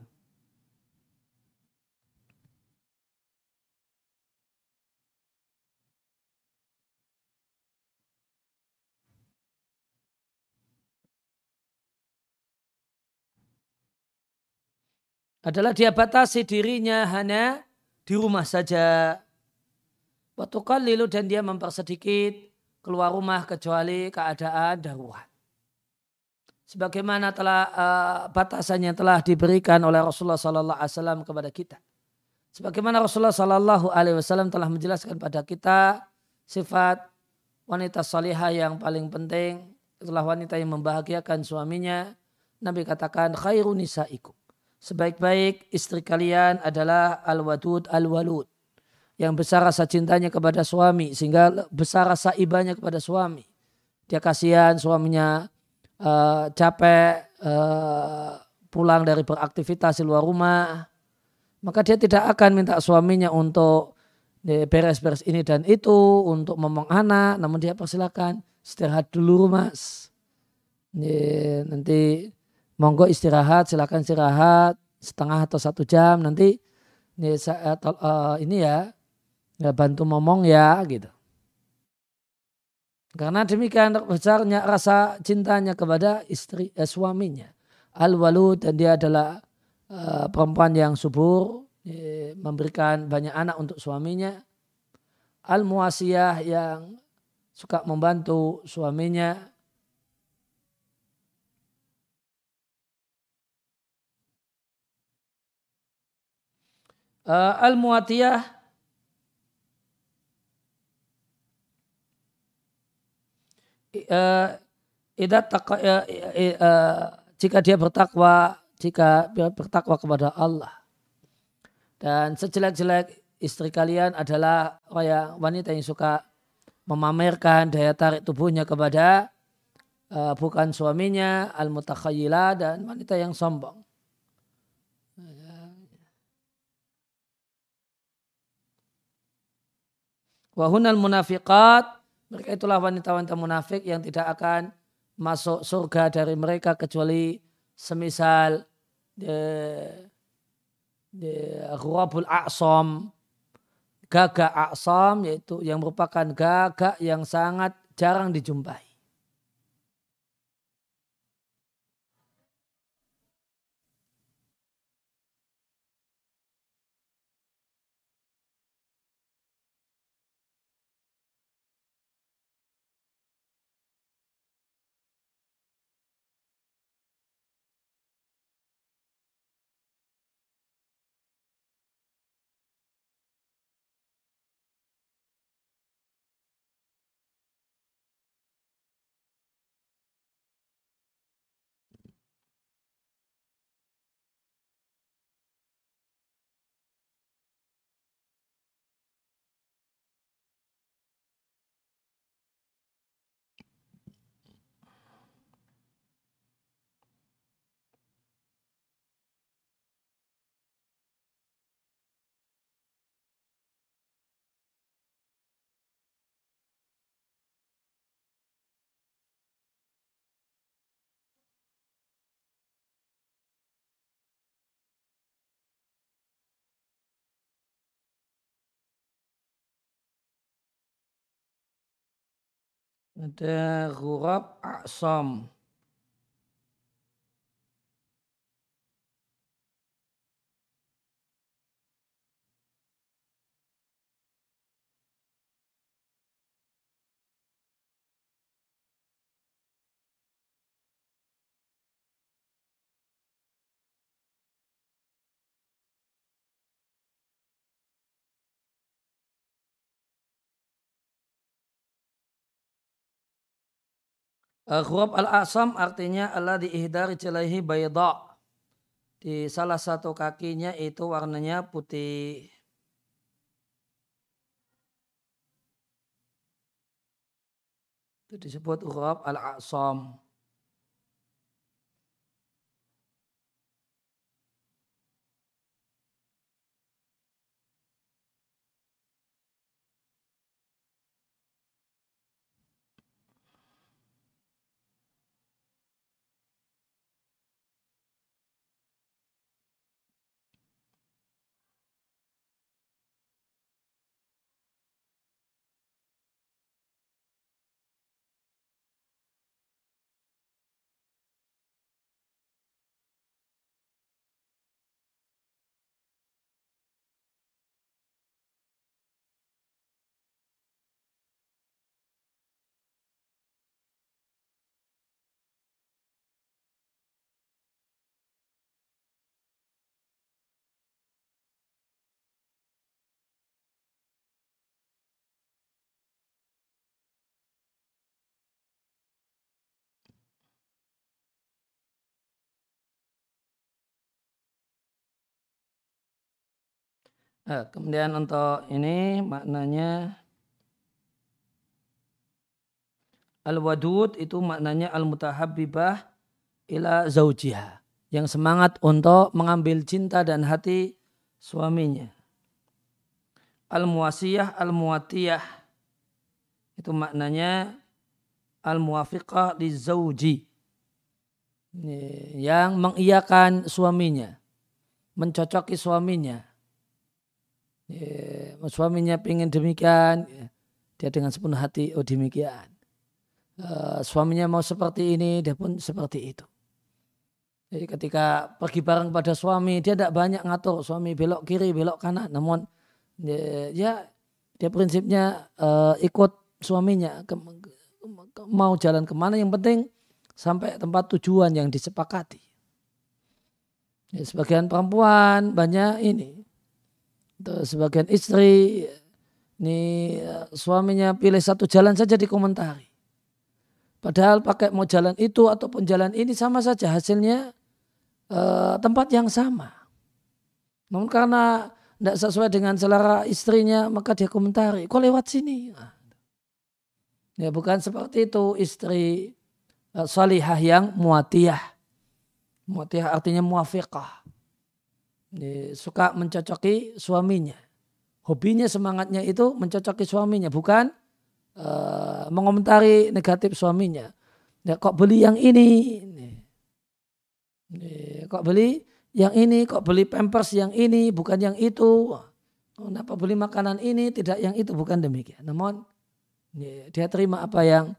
Adalah 15.45 15.77
dia 15.77 15.93
batasi 15.93 16.41
dirinya 16.41 17.05
hanya 17.13 17.61
di 18.01 18.17
rumah 18.17 18.41
saja. 18.41 19.21
Waktu 20.33 20.57
kalilu 20.65 21.05
dan 21.05 21.29
dia 21.29 21.45
mempersedikit 21.45 22.33
keluar 22.81 23.13
rumah 23.13 23.45
kecuali 23.45 24.09
keadaan 24.09 24.81
darurat. 24.81 25.29
Sebagaimana 26.65 27.29
telah 27.29 27.61
uh, 27.71 28.19
batasannya 28.33 28.97
telah 28.97 29.21
diberikan 29.21 29.77
oleh 29.85 30.01
Rasulullah 30.01 30.41
Sallallahu 30.41 30.81
Alaihi 30.81 30.93
Wasallam 30.97 31.19
kepada 31.21 31.49
kita. 31.53 31.77
Sebagaimana 32.57 33.05
Rasulullah 33.05 33.31
Sallallahu 33.37 33.93
Alaihi 33.93 34.17
Wasallam 34.17 34.49
telah 34.49 34.65
menjelaskan 34.65 35.21
pada 35.21 35.45
kita 35.45 36.09
sifat 36.49 37.05
wanita 37.69 38.01
salihah 38.01 38.49
yang 38.49 38.81
paling 38.81 39.13
penting 39.13 39.77
itulah 40.01 40.25
wanita 40.25 40.57
yang 40.57 40.73
membahagiakan 40.73 41.45
suaminya. 41.45 42.17
Nabi 42.65 42.81
katakan 42.81 43.37
khairu 43.37 43.77
nisaikum. 43.77 44.33
Sebaik-baik 44.79 45.71
istri 45.73 46.05
kalian 46.05 46.61
adalah 46.61 47.23
al-wadud 47.25 47.89
al-walud 47.89 48.45
yang 49.15 49.33
besar 49.33 49.63
rasa 49.63 49.87
cintanya 49.87 50.27
kepada 50.27 50.61
suami 50.67 51.15
sehingga 51.15 51.67
besar 51.71 52.05
rasa 52.05 52.35
ibanya 52.35 52.75
kepada 52.75 52.99
suami. 52.99 53.47
Dia 54.05 54.19
kasihan 54.21 54.75
suaminya 54.77 55.47
uh, 56.03 56.51
capek 56.51 57.31
uh, 57.41 58.37
pulang 58.67 59.07
dari 59.07 59.23
beraktivitas 59.23 59.97
di 59.97 60.03
luar 60.03 60.21
rumah, 60.21 60.83
maka 61.63 61.79
dia 61.81 61.95
tidak 61.95 62.27
akan 62.35 62.51
minta 62.59 62.75
suaminya 62.83 63.31
untuk 63.31 63.95
eh, 64.43 64.67
beres-beres 64.67 65.23
ini 65.23 65.47
dan 65.47 65.63
itu 65.63 65.95
untuk 66.27 66.59
ngomong 66.59 66.91
anak, 66.91 67.39
namun 67.39 67.63
dia 67.63 67.71
persilakan 67.71 68.43
istirahat 68.59 69.07
dulu 69.15 69.47
mas. 69.47 70.11
nanti 71.71 72.34
monggo 72.79 73.07
istirahat, 73.07 73.71
silakan 73.71 74.03
istirahat 74.03 74.75
setengah 74.99 75.45
atau 75.45 75.59
satu 75.61 75.85
jam 75.85 76.19
nanti 76.23 76.57
ini, 77.15 77.37
uh, 77.37 78.35
ini 78.41 78.57
ya 78.59 78.89
ya 79.55 79.71
bantu 79.71 80.03
ngomong 80.03 80.43
ya 80.43 80.83
gitu. 80.89 81.07
Karena 83.15 83.47
demikian 83.47 83.95
besarnya 84.11 84.67
rasa 84.67 85.15
cintanya 85.23 85.71
kepada 85.71 86.27
istri 86.27 86.75
eh, 86.75 86.83
suaminya. 86.83 87.47
Al-walud 87.95 88.59
dan 88.59 88.75
dia 88.75 88.99
adalah 88.99 89.39
uh, 89.87 90.27
perempuan 90.27 90.75
yang 90.75 90.99
subur, 90.99 91.63
eh, 91.87 92.35
memberikan 92.35 93.07
banyak 93.07 93.31
anak 93.31 93.55
untuk 93.55 93.79
suaminya. 93.79 94.35
Al-muasiyah 95.47 96.43
yang 96.43 96.99
suka 97.55 97.87
membantu 97.87 98.59
suaminya. 98.67 99.54
Uh, 107.25 107.57
al-muatiyah 107.57 108.37
uh, 114.13 114.49
jika 117.41 117.65
dia 117.65 117.81
bertakwa 117.81 118.61
jika 118.77 119.33
bertakwa 119.57 119.97
kepada 119.97 120.37
Allah 120.37 120.69
dan 121.97 122.37
sejelek-jelek 122.37 123.09
istri 123.41 123.73
kalian 123.73 124.13
adalah 124.13 124.77
wanita 125.41 125.73
yang 125.73 125.81
suka 125.81 126.29
memamerkan 126.85 127.73
daya 127.73 127.97
tarik 127.97 128.21
tubuhnya 128.21 128.69
kepada 128.69 129.33
uh, 130.13 130.33
bukan 130.37 130.69
suaminya 130.73 131.49
al 131.53 131.73
mutakhayila 131.73 132.53
dan 132.53 132.85
wanita 132.85 133.17
yang 133.17 133.33
sombong. 133.33 133.84
Wahunal 140.55 140.95
munafiqat 140.95 141.83
mereka 142.31 142.49
itulah 142.55 142.79
wanita-wanita 142.79 143.35
munafik 143.35 143.83
yang 143.83 143.99
tidak 143.99 144.39
akan 144.39 144.71
masuk 145.19 145.61
surga 145.61 146.09
dari 146.09 146.35
mereka 146.35 146.73
kecuali 146.79 147.39
semisal 147.75 148.63
de, 149.13 149.39
de 151.11 151.59
Ghurabul 151.75 152.27
A'som 152.27 153.11
gagak 154.07 154.51
A'som 154.51 155.27
yaitu 155.27 155.59
yang 155.59 155.83
merupakan 155.83 156.23
gagak 156.31 156.95
yang 157.03 157.27
sangat 157.27 157.75
jarang 157.99 158.31
dijumpai. 158.31 158.84
Ada 233.15 233.95
huruf 233.95 234.45
aksam. 234.59 235.54
Uh, 264.65 264.81
huruf 264.81 265.13
al-asam 265.13 265.77
artinya 265.77 266.33
Allah 266.33 266.57
diihdari 266.57 267.13
celaihi 267.13 267.61
bayda. 267.61 268.17
Di 269.21 269.45
salah 269.45 269.77
satu 269.77 270.17
kakinya 270.17 270.73
itu 270.73 271.05
warnanya 271.05 271.69
putih. 271.69 272.49
Itu 278.25 278.41
disebut 278.41 278.81
huruf 278.89 279.21
al-asam. 279.21 280.24
Nah, 347.45 347.69
kemudian 347.69 348.09
untuk 348.17 348.65
ini 348.73 349.21
maknanya 349.21 350.17
Al-wadud 353.45 354.17
itu 354.17 354.41
maknanya 354.41 354.89
al-mutahabbibah 354.89 356.01
ila 356.65 357.05
zaujiha. 357.05 357.77
Yang 358.09 358.33
semangat 358.33 358.81
untuk 358.81 359.37
mengambil 359.37 359.85
cinta 359.85 360.25
dan 360.25 360.41
hati 360.41 360.97
suaminya. 361.37 362.09
Al-muwasiyah, 363.69 364.57
al-muwatiyah. 364.57 365.45
Itu 366.73 366.89
maknanya 366.89 367.77
al-muwafiqah 368.65 369.61
di 369.61 369.69
zauji. 369.69 370.49
Yang 372.33 372.81
mengiyakan 372.81 373.69
suaminya. 373.69 374.41
Mencocoki 375.13 375.77
suaminya 375.77 376.54
ya, 377.89 378.55
suaminya 378.67 379.15
ingin 379.21 379.49
demikian, 379.49 380.25
ya, 380.25 380.45
dia 380.97 381.09
dengan 381.11 381.29
sepenuh 381.29 381.59
hati, 381.59 381.91
oh 381.93 382.03
demikian. 382.03 382.71
Uh, 383.55 384.03
suaminya 384.03 384.51
mau 384.51 384.59
seperti 384.59 385.15
ini, 385.15 385.39
dia 385.39 385.55
pun 385.55 385.79
seperti 385.79 386.35
itu. 386.35 386.45
Jadi 387.71 387.85
ketika 387.87 388.55
pergi 388.59 388.79
bareng 388.83 389.09
pada 389.11 389.35
suami, 389.35 389.79
dia 389.79 389.95
tidak 389.97 390.11
banyak 390.15 390.43
ngatur 390.43 390.83
suami 390.85 391.15
belok 391.17 391.43
kiri, 391.47 391.71
belok 391.71 391.99
kanan. 391.99 392.31
Namun 392.31 392.63
ya, 393.19 393.71
ya 393.71 393.91
dia 394.55 394.69
prinsipnya 394.71 395.51
uh, 395.59 395.95
ikut 395.99 396.61
suaminya 396.63 397.23
ke, 397.27 397.35
ke, 397.35 398.43
mau 398.47 398.75
jalan 398.79 399.03
ke 399.03 399.11
mana 399.11 399.35
yang 399.35 399.51
penting 399.51 399.87
sampai 400.35 400.75
tempat 400.79 401.11
tujuan 401.15 401.51
yang 401.55 401.67
disepakati. 401.71 402.39
Ya, 404.15 404.23
sebagian 404.23 404.71
perempuan 404.71 405.51
banyak 405.51 405.99
ini 406.03 406.34
sebagian 407.65 408.09
istri 408.09 408.83
ini 409.61 410.19
suaminya 410.51 411.15
pilih 411.15 411.39
satu 411.39 411.63
jalan 411.63 411.95
saja 411.95 412.19
dikomentari. 412.19 412.87
Padahal 414.03 414.43
pakai 414.43 414.69
mau 414.69 414.85
jalan 414.85 415.17
itu 415.17 415.49
ataupun 415.49 415.81
jalan 415.87 416.13
ini 416.13 416.35
sama 416.35 416.61
saja 416.61 416.93
hasilnya 416.93 417.55
eh, 418.29 418.75
tempat 418.77 419.07
yang 419.09 419.25
sama. 419.31 419.73
Namun 420.91 421.09
karena 421.09 421.73
tidak 421.97 422.17
sesuai 422.21 422.49
dengan 422.53 422.77
selera 422.77 423.25
istrinya 423.25 423.89
maka 423.89 424.13
dia 424.13 424.29
komentari, 424.29 424.85
kok 424.85 425.01
lewat 425.01 425.25
sini? 425.25 425.73
Ya 427.39 427.49
bukan 427.49 427.81
seperti 427.81 428.29
itu 428.29 428.53
istri 428.59 429.33
eh, 429.95 430.07
salihah 430.07 430.59
yang 430.61 430.93
muatiyah. 430.93 431.73
Muatiyah 432.69 433.09
artinya 433.09 433.41
muafiqah 433.41 434.24
suka 435.75 436.15
mencocoki 436.15 436.95
suaminya. 436.95 437.57
Hobinya, 438.25 438.65
semangatnya 438.65 439.21
itu 439.21 439.53
mencocoki 439.53 440.01
suaminya, 440.07 440.49
bukan 440.49 440.89
uh, 441.59 442.25
mengomentari 442.33 443.13
negatif 443.13 443.53
suaminya. 443.53 444.09
Ya, 444.65 444.81
kok 444.81 444.97
beli 444.97 445.21
yang 445.21 445.37
ini? 445.37 446.01
Kok 448.25 448.41
beli 448.41 448.81
yang 449.13 449.29
ini? 449.37 449.69
Kok 449.69 449.85
beli 449.85 450.09
pampers 450.09 450.57
yang 450.57 450.73
ini? 450.73 451.13
Bukan 451.13 451.37
yang 451.37 451.53
itu. 451.59 452.17
Kenapa 452.73 453.13
beli 453.13 453.37
makanan 453.37 453.77
ini? 453.77 454.09
Tidak 454.09 454.41
yang 454.41 454.57
itu. 454.57 454.73
Bukan 454.73 455.05
demikian. 455.05 455.45
Namun 455.45 455.85
dia 456.89 457.05
terima 457.05 457.45
apa 457.45 457.61
yang 457.61 457.93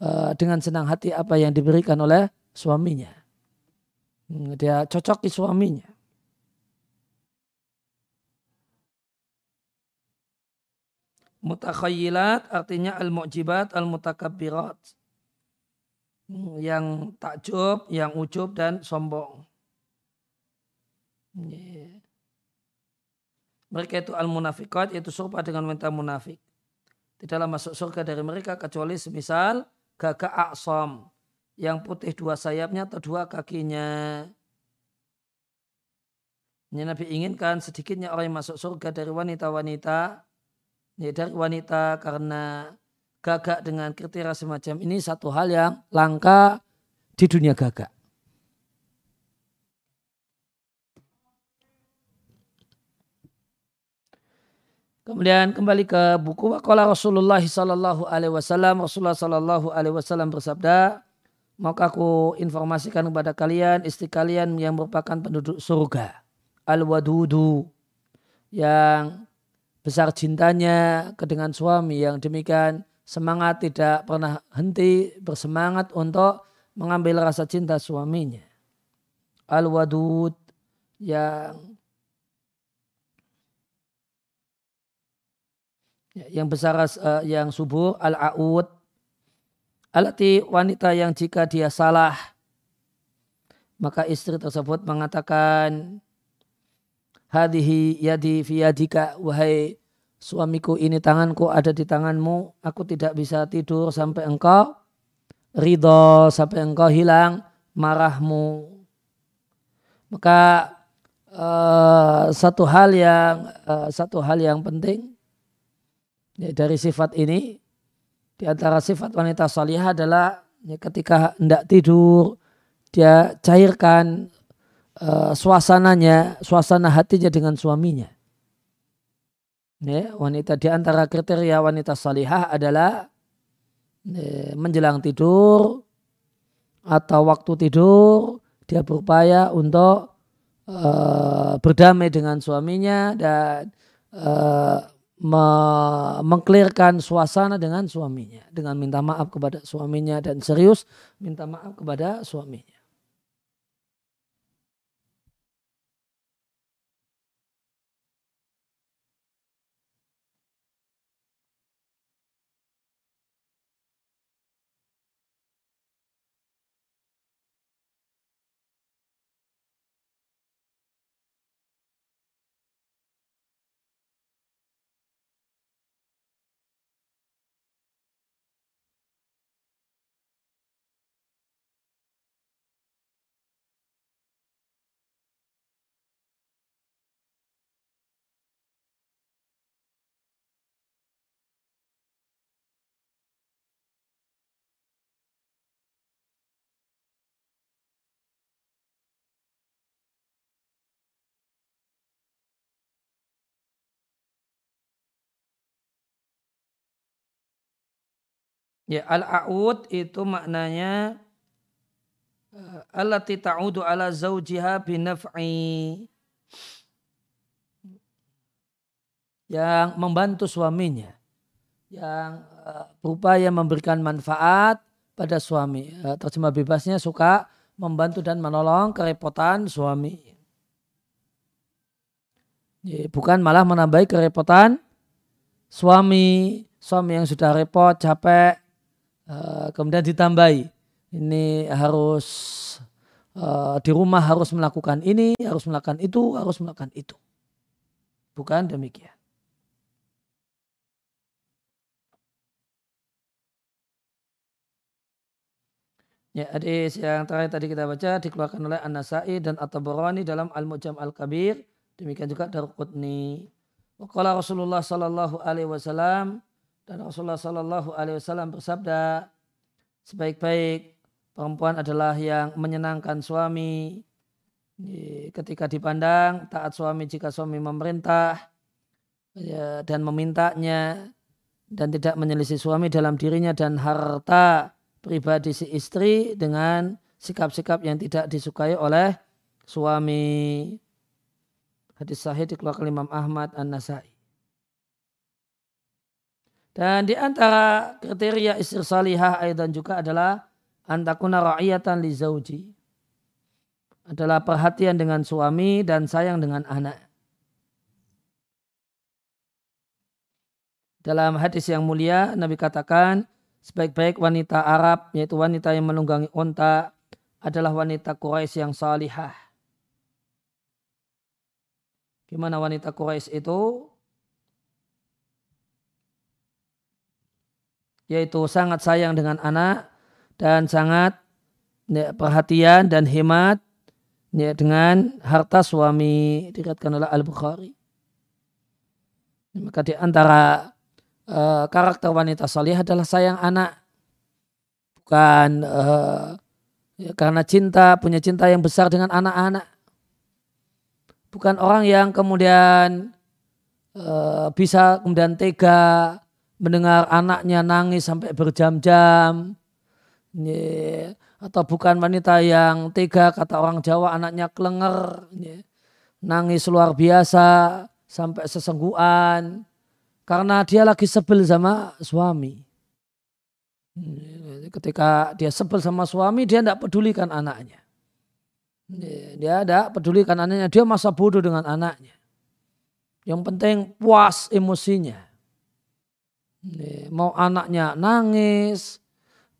uh, 0.00 0.32
dengan 0.38 0.62
senang 0.64 0.88
hati 0.88 1.12
apa 1.12 1.36
yang 1.36 1.52
diberikan 1.52 2.00
oleh 2.00 2.32
suaminya. 2.56 3.12
Dia 4.56 4.88
cocoki 4.88 5.28
suaminya. 5.28 5.95
Mutakhayyilat 11.46 12.50
artinya 12.50 12.98
al-mu'jibat 12.98 13.70
al-mutakabbirat. 13.70 14.74
Yang 16.58 17.14
takjub, 17.22 17.86
yang 17.86 18.10
ujub 18.18 18.50
dan 18.50 18.82
sombong. 18.82 19.46
Mereka 23.70 24.02
itu 24.02 24.12
al-munafikat, 24.18 24.90
yaitu 24.90 25.14
serupa 25.14 25.38
dengan 25.46 25.70
wanita 25.70 25.86
munafik. 25.94 26.42
Tidaklah 27.22 27.46
masuk 27.46 27.78
surga 27.78 28.02
dari 28.02 28.26
mereka 28.26 28.58
kecuali 28.58 28.98
semisal 28.98 29.62
gagak 30.02 30.34
aksam. 30.50 31.06
Yang 31.54 31.78
putih 31.86 32.12
dua 32.12 32.34
sayapnya 32.34 32.90
atau 32.90 32.98
dua 32.98 33.30
kakinya. 33.30 34.26
Ini 36.74 36.82
Nabi 36.82 37.06
inginkan 37.06 37.62
sedikitnya 37.62 38.10
orang 38.10 38.34
yang 38.34 38.36
masuk 38.42 38.58
surga 38.58 38.90
dari 38.90 39.14
wanita-wanita 39.14 40.25
ya, 41.00 41.10
dari 41.12 41.32
wanita 41.32 42.00
karena 42.00 42.72
gagak 43.20 43.64
dengan 43.64 43.92
kriteria 43.92 44.32
semacam 44.32 44.74
ini 44.80 44.96
satu 45.00 45.28
hal 45.32 45.48
yang 45.50 45.72
langka 45.92 46.60
di 47.16 47.26
dunia 47.28 47.56
gagak. 47.56 47.90
Kemudian 55.06 55.54
kembali 55.54 55.86
ke 55.86 56.18
buku 56.18 56.50
Waqala 56.50 56.82
Rasulullah 56.82 57.38
sallallahu 57.38 58.10
alaihi 58.10 58.34
wasallam 58.34 58.82
Rasulullah 58.82 59.14
sallallahu 59.14 59.70
alaihi 59.70 59.94
wasallam 59.94 60.34
bersabda 60.34 61.06
maka 61.62 61.88
aku 61.88 62.34
informasikan 62.42 63.06
kepada 63.06 63.30
kalian 63.30 63.86
istri 63.86 64.10
kalian 64.10 64.58
yang 64.58 64.74
merupakan 64.74 65.14
penduduk 65.14 65.62
surga 65.62 66.26
al-wadudu 66.66 67.70
yang 68.50 69.24
besar 69.86 70.10
cintanya 70.10 71.14
ke 71.14 71.30
dengan 71.30 71.54
suami 71.54 72.02
yang 72.02 72.18
demikian 72.18 72.82
semangat 73.06 73.62
tidak 73.62 74.02
pernah 74.02 74.42
henti 74.50 75.14
bersemangat 75.22 75.94
untuk 75.94 76.42
mengambil 76.74 77.22
rasa 77.22 77.46
cinta 77.46 77.78
suaminya. 77.78 78.42
Al-wadud 79.46 80.34
yang 80.98 81.78
yang 86.34 86.50
besar 86.50 86.74
uh, 86.74 87.22
yang 87.22 87.54
subur 87.54 87.94
al-aud 88.02 88.66
alati 89.94 90.42
wanita 90.42 90.96
yang 90.96 91.12
jika 91.12 91.46
dia 91.46 91.68
salah 91.68 92.16
maka 93.76 94.08
istri 94.08 94.40
tersebut 94.40 94.82
mengatakan 94.88 96.00
hadhihi 97.36 98.00
yadi 98.00 98.40
fi 98.40 98.64
yadika. 98.64 99.20
Wahai 99.20 99.76
suamiku 100.16 100.80
ini 100.80 100.96
tanganku 100.96 101.52
ada 101.52 101.76
di 101.76 101.84
tanganmu. 101.84 102.64
Aku 102.64 102.88
tidak 102.88 103.12
bisa 103.12 103.44
tidur 103.44 103.92
sampai 103.92 104.24
engkau 104.24 104.72
ridho 105.56 106.28
sampai 106.28 106.60
engkau 106.62 106.92
hilang 106.92 107.40
marahmu. 107.72 108.76
Maka 110.12 110.70
uh, 111.32 112.30
satu 112.30 112.68
hal 112.68 112.94
yang 112.94 113.50
uh, 113.66 113.88
satu 113.90 114.22
hal 114.22 114.38
yang 114.38 114.62
penting 114.62 115.16
ya, 116.38 116.52
dari 116.52 116.76
sifat 116.78 117.16
ini 117.16 117.58
di 118.36 118.44
antara 118.44 118.78
sifat 118.84 119.16
wanita 119.16 119.48
salihah 119.48 119.96
adalah 119.96 120.44
ya, 120.62 120.76
ketika 120.76 121.34
hendak 121.40 121.64
tidur 121.66 122.36
dia 122.92 123.34
cairkan 123.42 124.28
uh, 125.00 125.32
suasananya, 125.36 126.40
suasana 126.40 126.88
hatinya 126.92 127.28
dengan 127.28 127.54
suaminya. 127.56 128.08
Ya, 129.84 130.16
wanita 130.16 130.56
di 130.56 130.72
antara 130.72 131.04
kriteria 131.04 131.60
wanita 131.60 131.92
salihah 131.92 132.48
adalah 132.48 133.12
ya, 134.08 134.56
menjelang 134.56 135.04
tidur 135.04 135.84
atau 136.80 137.20
waktu 137.28 137.68
tidur 137.68 138.40
dia 138.64 138.80
berupaya 138.80 139.52
untuk 139.52 140.16
uh, 140.64 141.60
berdamai 141.60 142.08
dengan 142.08 142.40
suaminya 142.40 143.12
dan 143.14 143.68
uh, 144.16 144.80
mengklirkan 146.20 147.00
suasana 147.00 147.56
dengan 147.56 147.88
suaminya 147.88 148.44
dengan 148.52 148.76
minta 148.76 149.00
maaf 149.00 149.32
kepada 149.32 149.64
suaminya 149.64 150.20
dan 150.20 150.44
serius 150.44 150.84
minta 151.20 151.48
maaf 151.48 151.72
kepada 151.76 152.20
suaminya. 152.20 152.75
Ya 208.86 209.02
al-a'ud 209.10 209.90
itu 209.90 210.22
maknanya 210.22 211.18
uh, 212.54 212.80
allati 212.94 213.34
ta'udu 213.34 213.82
ala 213.82 214.14
zawjiha 214.14 214.78
binaf'i 214.86 216.06
yang 219.50 219.98
membantu 219.98 220.46
suaminya 220.46 221.10
yang 221.90 222.46
uh, 222.62 222.86
berupaya 223.02 223.50
memberikan 223.50 223.98
manfaat 224.02 224.82
pada 225.18 225.42
suami. 225.42 225.90
Uh, 226.02 226.14
terjemah 226.14 226.54
bebasnya 226.54 227.02
suka 227.02 227.50
membantu 227.74 228.22
dan 228.22 228.38
menolong 228.38 228.94
kerepotan 228.94 229.66
suami. 229.66 230.34
Ya, 232.86 233.10
bukan 233.10 233.42
malah 233.42 233.66
menambahi 233.66 234.06
kerepotan 234.06 234.78
suami, 235.66 236.62
suami 236.78 237.18
yang 237.18 237.26
sudah 237.26 237.50
repot, 237.50 237.98
capek, 237.98 238.65
Eh, 239.26 239.68
kemudian 239.74 240.06
ditambahi 240.06 240.70
ini 241.10 241.66
harus 241.66 242.26
uh, 243.34 243.78
di 243.82 243.90
rumah 243.90 244.22
harus 244.22 244.54
melakukan 244.54 245.02
ini, 245.02 245.34
harus 245.42 245.66
melakukan 245.66 245.98
itu, 245.98 246.38
harus 246.38 246.62
melakukan 246.62 246.94
itu. 246.94 247.18
Bukan 248.38 248.70
demikian. 248.70 249.10
Ya, 256.36 256.46
hadis 256.52 257.00
yang 257.00 257.24
terakhir 257.24 257.50
tadi 257.56 257.66
kita 257.72 257.88
baca 257.88 258.20
dikeluarkan 258.20 258.60
oleh 258.60 258.78
An-Nasai 258.84 259.40
dan 259.40 259.56
At-Tabarani 259.56 260.20
dalam 260.20 260.52
Al-Mujam 260.52 261.00
Al-Kabir. 261.00 261.64
Demikian 261.96 262.28
juga 262.28 262.46
Darqutni. 262.46 263.48
Waqala 263.96 264.36
Rasulullah 264.36 264.84
sallallahu 264.84 265.40
alaihi 265.40 265.64
wasallam 265.64 266.44
dan 266.86 267.02
Rasulullah 267.02 267.36
Shallallahu 267.36 267.98
Alaihi 267.98 268.22
Wasallam 268.22 268.54
bersabda, 268.54 269.26
sebaik-baik 270.06 270.94
perempuan 271.34 271.82
adalah 271.82 272.14
yang 272.14 272.54
menyenangkan 272.54 273.18
suami 273.18 274.06
ketika 275.34 275.66
dipandang 275.66 276.46
taat 276.52 276.76
suami 276.76 277.08
jika 277.08 277.32
suami 277.32 277.58
memerintah 277.58 278.38
ya, 279.34 279.82
dan 279.82 280.04
memintanya 280.06 281.10
dan 281.66 281.90
tidak 281.90 282.14
menyelisih 282.14 282.60
suami 282.60 282.86
dalam 282.86 283.18
dirinya 283.18 283.50
dan 283.50 283.80
harta 283.82 284.76
pribadi 285.02 285.50
si 285.50 285.66
istri 285.74 286.38
dengan 286.38 286.94
sikap-sikap 287.18 287.82
yang 287.82 287.98
tidak 287.98 288.30
disukai 288.30 288.78
oleh 288.78 289.16
suami. 289.66 290.70
Hadis 291.96 292.22
sahih 292.22 292.46
dikeluarkan 292.46 292.86
Imam 292.86 293.08
Ahmad 293.08 293.56
An-Nasai. 293.56 294.15
Dan 296.76 297.08
di 297.08 297.16
antara 297.16 297.96
kriteria 298.04 298.60
istri 298.60 298.84
salihah 298.84 299.40
dan 299.56 299.72
juga 299.72 300.04
adalah 300.04 300.44
antakuna 300.84 301.40
ra'iyatan 301.40 302.04
li 302.04 302.12
zauji. 302.12 302.68
Adalah 304.04 304.44
perhatian 304.44 305.00
dengan 305.00 305.24
suami 305.24 305.80
dan 305.80 306.04
sayang 306.04 306.36
dengan 306.36 306.68
anak. 306.68 307.00
Dalam 311.00 311.40
hadis 311.40 311.64
yang 311.72 311.80
mulia 311.80 312.36
Nabi 312.36 312.60
katakan 312.60 313.24
sebaik-baik 313.64 314.20
wanita 314.20 314.60
Arab 314.60 315.08
yaitu 315.16 315.40
wanita 315.40 315.72
yang 315.72 315.88
menunggangi 315.88 316.28
unta 316.36 316.92
adalah 317.40 317.72
wanita 317.72 318.20
Quraisy 318.20 318.60
yang 318.60 318.76
salihah. 318.76 319.32
Gimana 322.28 322.60
wanita 322.60 322.92
Quraisy 322.92 323.38
itu? 323.40 323.88
Yaitu 328.06 328.46
sangat 328.46 328.82
sayang 328.82 329.18
dengan 329.18 329.38
anak 329.42 329.90
dan 330.38 330.70
sangat 330.70 331.18
ya, 331.90 332.14
perhatian 332.14 332.86
dan 332.86 333.06
hemat 333.06 333.58
ya, 334.30 334.54
dengan 334.54 335.18
harta 335.22 335.62
suami 335.62 336.50
dikatakan 336.54 337.02
oleh 337.02 337.08
Al 337.10 337.26
Bukhari. 337.26 337.74
Maka 339.56 339.80
di 339.80 339.96
antara 339.96 340.68
uh, 341.26 341.64
karakter 341.72 342.12
wanita 342.12 342.44
salih 342.44 342.76
adalah 342.76 343.08
sayang 343.08 343.40
anak, 343.40 343.80
bukan 345.00 345.64
uh, 345.64 346.36
ya, 347.00 347.10
karena 347.16 347.40
cinta 347.40 347.96
punya 347.96 348.20
cinta 348.20 348.52
yang 348.52 348.60
besar 348.60 348.92
dengan 348.92 349.08
anak-anak, 349.08 349.64
bukan 351.32 351.56
orang 351.56 351.88
yang 351.88 352.12
kemudian 352.12 353.16
uh, 353.96 354.52
bisa 354.52 355.00
kemudian 355.00 355.40
tega 355.40 356.20
mendengar 356.56 357.04
anaknya 357.12 357.60
nangis 357.60 358.08
sampai 358.08 358.32
berjam-jam. 358.32 359.56
Atau 361.36 361.62
bukan 361.68 362.00
wanita 362.00 362.40
yang 362.40 362.92
tega 362.92 363.32
kata 363.32 363.60
orang 363.60 363.84
Jawa 363.84 364.16
anaknya 364.16 364.48
kelenger. 364.52 365.28
Nangis 366.24 366.64
luar 366.68 366.96
biasa 366.96 367.84
sampai 368.08 368.48
sesengguan. 368.48 369.64
Karena 370.26 370.66
dia 370.66 370.82
lagi 370.82 371.06
sebel 371.06 371.46
sama 371.46 371.94
suami. 372.02 372.58
Ketika 374.66 375.32
dia 375.38 375.48
sebel 375.48 375.78
sama 375.78 376.02
suami, 376.04 376.44
dia 376.44 376.60
tidak 376.60 376.82
pedulikan 376.82 377.30
anaknya. 377.30 377.80
Dia 379.38 379.66
tidak 379.66 379.94
pedulikan 379.94 380.38
anaknya, 380.38 380.70
dia 380.70 380.82
masa 380.86 381.10
bodoh 381.10 381.42
dengan 381.42 381.62
anaknya. 381.66 382.14
Yang 383.26 383.40
penting 383.46 383.76
puas 383.98 384.46
emosinya. 384.54 385.25
Mau 387.14 387.30
anaknya 387.38 387.94
nangis, 387.94 388.98